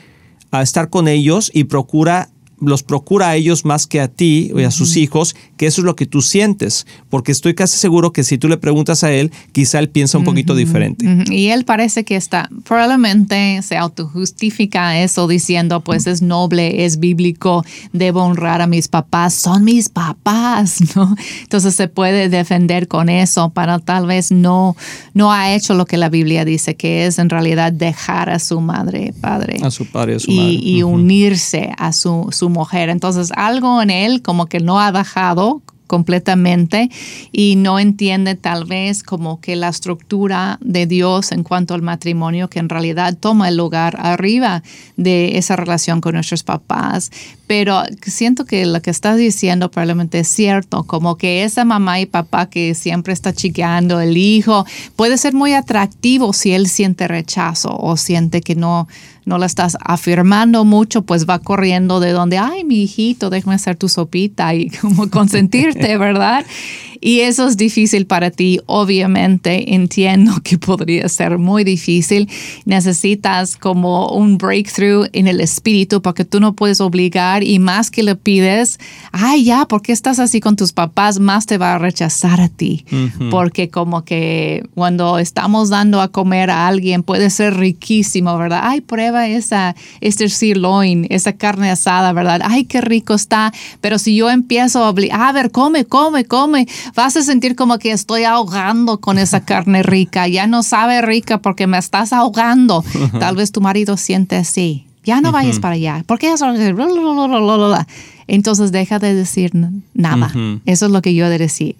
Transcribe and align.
a 0.50 0.62
estar 0.62 0.90
con 0.90 1.08
ellos 1.08 1.50
y 1.54 1.64
procura 1.64 2.28
los 2.62 2.82
procura 2.82 3.30
a 3.30 3.36
ellos 3.36 3.64
más 3.64 3.86
que 3.86 4.00
a 4.00 4.08
ti 4.08 4.52
y 4.54 4.62
a 4.62 4.70
sus 4.70 4.96
hijos, 4.96 5.34
que 5.56 5.66
eso 5.66 5.80
es 5.80 5.84
lo 5.84 5.96
que 5.96 6.06
tú 6.06 6.22
sientes, 6.22 6.86
porque 7.10 7.32
estoy 7.32 7.54
casi 7.54 7.76
seguro 7.78 8.12
que 8.12 8.24
si 8.24 8.38
tú 8.38 8.48
le 8.48 8.56
preguntas 8.56 9.04
a 9.04 9.12
él, 9.12 9.32
quizá 9.52 9.78
él 9.78 9.88
piensa 9.88 10.18
un 10.18 10.24
poquito 10.24 10.54
diferente. 10.54 11.04
Y 11.30 11.48
él 11.48 11.64
parece 11.64 12.04
que 12.04 12.16
está, 12.16 12.48
probablemente 12.64 13.60
se 13.62 13.76
autojustifica 13.76 15.00
eso 15.00 15.26
diciendo, 15.26 15.80
pues 15.80 16.06
es 16.06 16.22
noble, 16.22 16.84
es 16.84 16.98
bíblico, 16.98 17.64
debo 17.92 18.22
honrar 18.22 18.62
a 18.62 18.66
mis 18.66 18.88
papás, 18.88 19.34
son 19.34 19.64
mis 19.64 19.88
papás, 19.88 20.78
¿no? 20.96 21.16
Entonces 21.42 21.74
se 21.74 21.88
puede 21.88 22.28
defender 22.28 22.88
con 22.88 23.08
eso, 23.08 23.50
para 23.50 23.78
tal 23.80 24.06
vez 24.06 24.30
no, 24.30 24.76
no 25.14 25.32
ha 25.32 25.54
hecho 25.54 25.74
lo 25.74 25.86
que 25.86 25.96
la 25.96 26.08
Biblia 26.08 26.44
dice, 26.44 26.76
que 26.76 27.06
es 27.06 27.18
en 27.18 27.28
realidad 27.28 27.72
dejar 27.72 28.30
a 28.30 28.38
su 28.38 28.60
madre, 28.60 29.14
padre. 29.20 29.58
A 29.62 29.70
su 29.70 29.86
padre, 29.86 30.16
a 30.16 30.18
su 30.20 30.30
y, 30.30 30.36
madre. 30.36 30.52
Y 30.52 30.82
unirse 30.82 31.72
a 31.76 31.92
su, 31.92 32.28
su 32.30 32.51
mujer. 32.52 32.88
Entonces 32.88 33.32
algo 33.34 33.82
en 33.82 33.90
él 33.90 34.22
como 34.22 34.46
que 34.46 34.60
no 34.60 34.80
ha 34.80 34.90
bajado 34.92 35.62
completamente 35.92 36.88
y 37.32 37.56
no 37.56 37.78
entiende 37.78 38.34
tal 38.34 38.64
vez 38.64 39.02
como 39.02 39.42
que 39.42 39.56
la 39.56 39.68
estructura 39.68 40.58
de 40.62 40.86
Dios 40.86 41.32
en 41.32 41.42
cuanto 41.42 41.74
al 41.74 41.82
matrimonio 41.82 42.48
que 42.48 42.60
en 42.60 42.70
realidad 42.70 43.14
toma 43.20 43.50
el 43.50 43.58
lugar 43.58 43.98
arriba 44.00 44.62
de 44.96 45.36
esa 45.36 45.54
relación 45.54 46.00
con 46.00 46.14
nuestros 46.14 46.44
papás. 46.44 47.10
Pero 47.46 47.82
siento 48.06 48.46
que 48.46 48.64
lo 48.64 48.80
que 48.80 48.88
estás 48.88 49.18
diciendo 49.18 49.70
probablemente 49.70 50.20
es 50.20 50.28
cierto, 50.28 50.84
como 50.84 51.18
que 51.18 51.44
esa 51.44 51.66
mamá 51.66 52.00
y 52.00 52.06
papá 52.06 52.48
que 52.48 52.74
siempre 52.74 53.12
está 53.12 53.34
chiqueando 53.34 54.00
el 54.00 54.16
hijo 54.16 54.64
puede 54.96 55.18
ser 55.18 55.34
muy 55.34 55.52
atractivo 55.52 56.32
si 56.32 56.52
él 56.52 56.68
siente 56.68 57.06
rechazo 57.06 57.76
o 57.76 57.98
siente 57.98 58.40
que 58.40 58.54
no 58.54 58.88
no 59.24 59.38
la 59.38 59.46
estás 59.46 59.76
afirmando 59.80 60.64
mucho, 60.64 61.02
pues 61.02 61.28
va 61.28 61.38
corriendo 61.38 62.00
de 62.00 62.10
donde, 62.10 62.38
ay, 62.38 62.64
mi 62.64 62.82
hijito, 62.82 63.30
déjame 63.30 63.56
hacer 63.56 63.76
tu 63.76 63.88
sopita 63.88 64.54
y 64.54 64.70
como 64.80 65.08
consentirte, 65.10 65.96
¿verdad? 65.98 66.44
Y 67.04 67.20
eso 67.20 67.48
es 67.48 67.56
difícil 67.56 68.06
para 68.06 68.30
ti, 68.30 68.60
obviamente, 68.66 69.74
entiendo 69.74 70.34
que 70.44 70.56
podría 70.56 71.08
ser 71.08 71.36
muy 71.36 71.64
difícil. 71.64 72.28
Necesitas 72.64 73.56
como 73.56 74.10
un 74.10 74.38
breakthrough 74.38 75.08
en 75.12 75.26
el 75.26 75.40
espíritu 75.40 76.00
porque 76.00 76.24
tú 76.24 76.38
no 76.38 76.54
puedes 76.54 76.80
obligar 76.80 77.42
y 77.42 77.58
más 77.58 77.90
que 77.90 78.04
le 78.04 78.14
pides, 78.14 78.78
ay, 79.10 79.42
ya, 79.42 79.66
¿por 79.66 79.82
qué 79.82 79.90
estás 79.90 80.20
así 80.20 80.38
con 80.38 80.54
tus 80.54 80.72
papás? 80.72 81.18
Más 81.18 81.46
te 81.46 81.58
va 81.58 81.74
a 81.74 81.78
rechazar 81.78 82.40
a 82.40 82.48
ti. 82.48 82.84
Porque 83.32 83.68
como 83.68 84.04
que 84.04 84.64
cuando 84.76 85.18
estamos 85.18 85.70
dando 85.70 86.00
a 86.00 86.06
comer 86.06 86.50
a 86.50 86.68
alguien 86.68 87.02
puede 87.02 87.30
ser 87.30 87.56
riquísimo, 87.56 88.38
¿verdad? 88.38 88.60
Ay, 88.62 88.80
prueba 88.80 89.11
esa, 89.16 89.74
este 90.00 90.28
sirloin, 90.28 91.06
esa 91.10 91.32
carne 91.32 91.70
asada, 91.70 92.12
¿verdad? 92.12 92.40
Ay, 92.44 92.64
qué 92.64 92.80
rico 92.80 93.14
está. 93.14 93.52
Pero 93.80 93.98
si 93.98 94.16
yo 94.16 94.30
empiezo 94.30 94.84
a, 94.84 94.88
a 94.88 95.32
ver, 95.32 95.50
come, 95.50 95.84
come, 95.84 96.24
come 96.24 96.66
vas 96.94 97.16
a 97.16 97.22
sentir 97.22 97.56
como 97.56 97.78
que 97.78 97.92
estoy 97.92 98.24
ahogando 98.24 99.00
con 99.00 99.18
esa 99.18 99.40
carne 99.44 99.82
rica. 99.82 100.28
Ya 100.28 100.46
no 100.46 100.62
sabe 100.62 101.02
rica 101.02 101.38
porque 101.38 101.66
me 101.66 101.78
estás 101.78 102.12
ahogando. 102.12 102.84
Tal 103.18 103.36
vez 103.36 103.52
tu 103.52 103.60
marido 103.60 103.96
siente 103.96 104.36
así. 104.36 104.86
Ya 105.04 105.20
no 105.20 105.32
vayas 105.32 105.58
para 105.58 105.74
allá. 105.74 106.04
¿Por 106.06 106.18
qué 106.18 106.32
eso? 106.32 106.46
Entonces 108.28 108.72
deja 108.72 108.98
de 109.00 109.14
decir 109.14 109.50
nada. 109.94 110.32
Eso 110.64 110.86
es 110.86 110.92
lo 110.92 111.02
que 111.02 111.14
yo, 111.14 111.26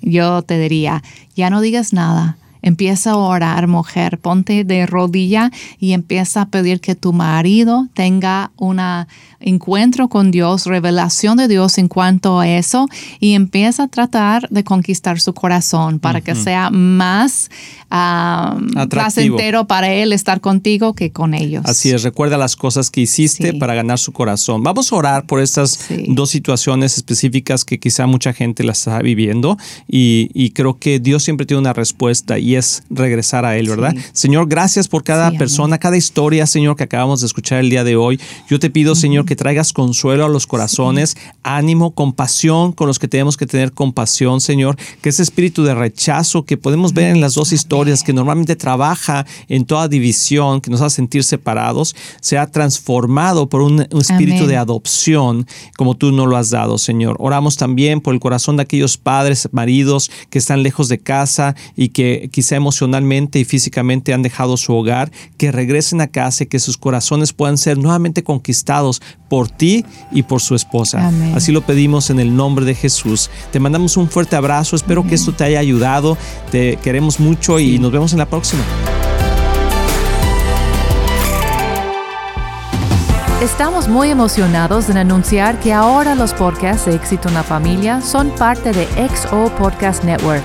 yo 0.00 0.42
te 0.42 0.58
diría. 0.58 1.02
Ya 1.36 1.48
no 1.48 1.60
digas 1.60 1.92
nada. 1.92 2.36
Empieza 2.62 3.12
a 3.12 3.16
orar, 3.16 3.66
mujer, 3.66 4.18
ponte 4.18 4.64
de 4.64 4.87
rodilla 4.87 5.51
y 5.79 5.92
empieza 5.92 6.42
a 6.42 6.46
pedir 6.48 6.81
que 6.81 6.94
tu 6.94 7.12
marido 7.12 7.88
tenga 7.94 8.53
un 8.57 8.81
encuentro 9.40 10.09
con 10.09 10.31
Dios, 10.31 10.66
revelación 10.66 11.37
de 11.37 11.48
Dios 11.48 11.79
en 11.79 11.88
cuanto 11.88 12.38
a 12.38 12.48
eso 12.48 12.87
y 13.20 13.35
empieza 13.35 13.85
a 13.85 13.88
tratar 13.88 14.48
de 14.51 14.64
conquistar 14.64 15.20
su 15.20 15.35
corazón 15.35 15.98
para 15.98 16.20
que 16.20 16.35
sea 16.35 16.70
más 16.70 17.51
um, 17.90 18.88
placentero 18.88 19.66
para 19.66 19.92
él 19.92 20.12
estar 20.12 20.40
contigo 20.40 20.94
que 20.94 21.11
con 21.11 21.35
ellos. 21.35 21.62
Así 21.66 21.90
es, 21.90 22.03
recuerda 22.03 22.37
las 22.37 22.57
cosas 22.57 22.90
que 22.90 23.01
hiciste 23.03 23.55
para 23.55 23.75
ganar 23.75 23.98
su 23.98 24.12
corazón. 24.12 24.62
Vamos 24.62 24.92
a 24.92 24.96
orar 24.96 25.27
por 25.27 25.40
estas 25.40 25.88
dos 26.09 26.31
situaciones 26.31 26.96
específicas 26.96 27.64
que 27.64 27.79
quizá 27.79 28.07
mucha 28.07 28.33
gente 28.33 28.64
las 28.64 28.79
está 28.79 29.01
viviendo 29.01 29.59
y, 29.88 30.31
y 30.35 30.51
creo 30.51 30.79
que 30.79 30.98
Dios 30.98 31.22
siempre 31.22 31.46
tiene 31.46 31.61
una 31.61 31.72
respuesta 31.72 32.38
y 32.38 32.51
es 32.56 32.82
regresar 32.90 33.44
a 33.44 33.56
Él, 33.56 33.68
¿verdad? 33.68 33.94
Señor, 34.12 34.48
gracias 34.48 34.88
por 34.88 35.04
cada 35.04 35.30
persona, 35.32 35.78
cada 35.78 35.96
historia, 35.96 36.46
Señor, 36.46 36.76
que 36.76 36.84
acabamos 36.84 37.20
de 37.20 37.26
escuchar 37.26 37.60
el 37.60 37.70
día 37.70 37.84
de 37.84 37.96
hoy. 37.96 38.20
Yo 38.48 38.58
te 38.58 38.70
pido, 38.70 38.94
Señor, 38.94 39.24
que 39.24 39.36
traigas 39.36 39.72
consuelo 39.72 40.24
a 40.24 40.28
los 40.28 40.46
corazones, 40.46 41.16
ánimo, 41.42 41.92
compasión 41.94 42.72
con 42.72 42.86
los 42.86 42.98
que 42.98 43.08
tenemos 43.08 43.36
que 43.36 43.46
tener 43.46 43.72
compasión, 43.72 44.40
Señor, 44.40 44.76
que 45.00 45.08
ese 45.08 45.22
espíritu 45.22 45.64
de 45.64 45.74
rechazo 45.74 46.44
que 46.44 46.56
podemos 46.56 46.92
ver 46.92 47.14
en 47.14 47.20
las 47.20 47.34
dos 47.34 47.52
historias, 47.52 48.02
que 48.02 48.12
normalmente 48.12 48.56
trabaja 48.56 49.26
en 49.48 49.64
toda 49.64 49.88
división, 49.88 50.60
que 50.60 50.70
nos 50.70 50.80
hace 50.80 50.96
sentir 50.96 51.24
separados, 51.24 51.96
sea 52.20 52.46
transformado 52.46 53.48
por 53.48 53.62
un, 53.62 53.80
espíritu 53.80 54.46
de 54.46 54.56
adopción, 54.56 55.46
como 55.76 55.96
tú 55.96 56.12
no 56.12 56.26
lo 56.26 56.36
has 56.36 56.50
dado, 56.50 56.78
Señor. 56.78 57.16
Oramos 57.18 57.56
también 57.56 58.00
por 58.00 58.14
el 58.14 58.20
corazón 58.20 58.56
de 58.56 58.62
aquellos 58.62 58.96
padres, 58.96 59.48
maridos 59.52 60.10
que 60.30 60.38
están 60.38 60.62
lejos 60.62 60.88
de 60.88 60.98
casa 60.98 61.54
y 61.76 61.88
que 61.88 62.28
quizá 62.42 62.57
emocionalmente 62.57 63.38
y 63.38 63.44
físicamente 63.44 64.12
han 64.12 64.22
dejado 64.22 64.57
su 64.57 64.74
hogar, 64.74 65.12
que 65.38 65.52
regresen 65.52 66.00
a 66.00 66.09
casa 66.09 66.42
y 66.42 66.48
que 66.48 66.59
sus 66.59 66.76
corazones 66.76 67.33
puedan 67.33 67.57
ser 67.57 67.78
nuevamente 67.78 68.24
conquistados 68.24 69.00
por 69.28 69.48
ti 69.48 69.87
y 70.11 70.24
por 70.24 70.40
su 70.40 70.57
esposa. 70.57 71.12
Así 71.37 71.52
lo 71.52 71.61
pedimos 71.62 72.11
en 72.11 72.18
el 72.18 72.35
nombre 72.35 72.64
de 72.64 72.74
Jesús. 72.74 73.31
Te 73.52 73.61
mandamos 73.61 73.96
un 73.96 74.09
fuerte 74.09 74.35
abrazo, 74.35 74.74
espero 74.74 75.07
que 75.07 75.14
esto 75.14 75.33
te 75.33 75.44
haya 75.44 75.61
ayudado, 75.61 76.18
te 76.50 76.78
queremos 76.83 77.20
mucho 77.20 77.61
y 77.61 77.78
nos 77.78 77.92
vemos 77.92 78.11
en 78.12 78.18
la 78.18 78.26
próxima. 78.26 78.64
Estamos 83.40 83.88
muy 83.88 84.09
emocionados 84.11 84.88
en 84.88 84.96
anunciar 84.96 85.59
que 85.59 85.72
ahora 85.72 86.14
los 86.14 86.33
podcasts 86.33 86.87
de 86.87 86.94
Éxito 86.94 87.26
en 87.28 87.35
la 87.35 87.42
Familia 87.42 88.00
son 88.00 88.31
parte 88.31 88.72
de 88.72 88.87
XO 89.09 89.52
Podcast 89.59 90.05
Network, 90.05 90.44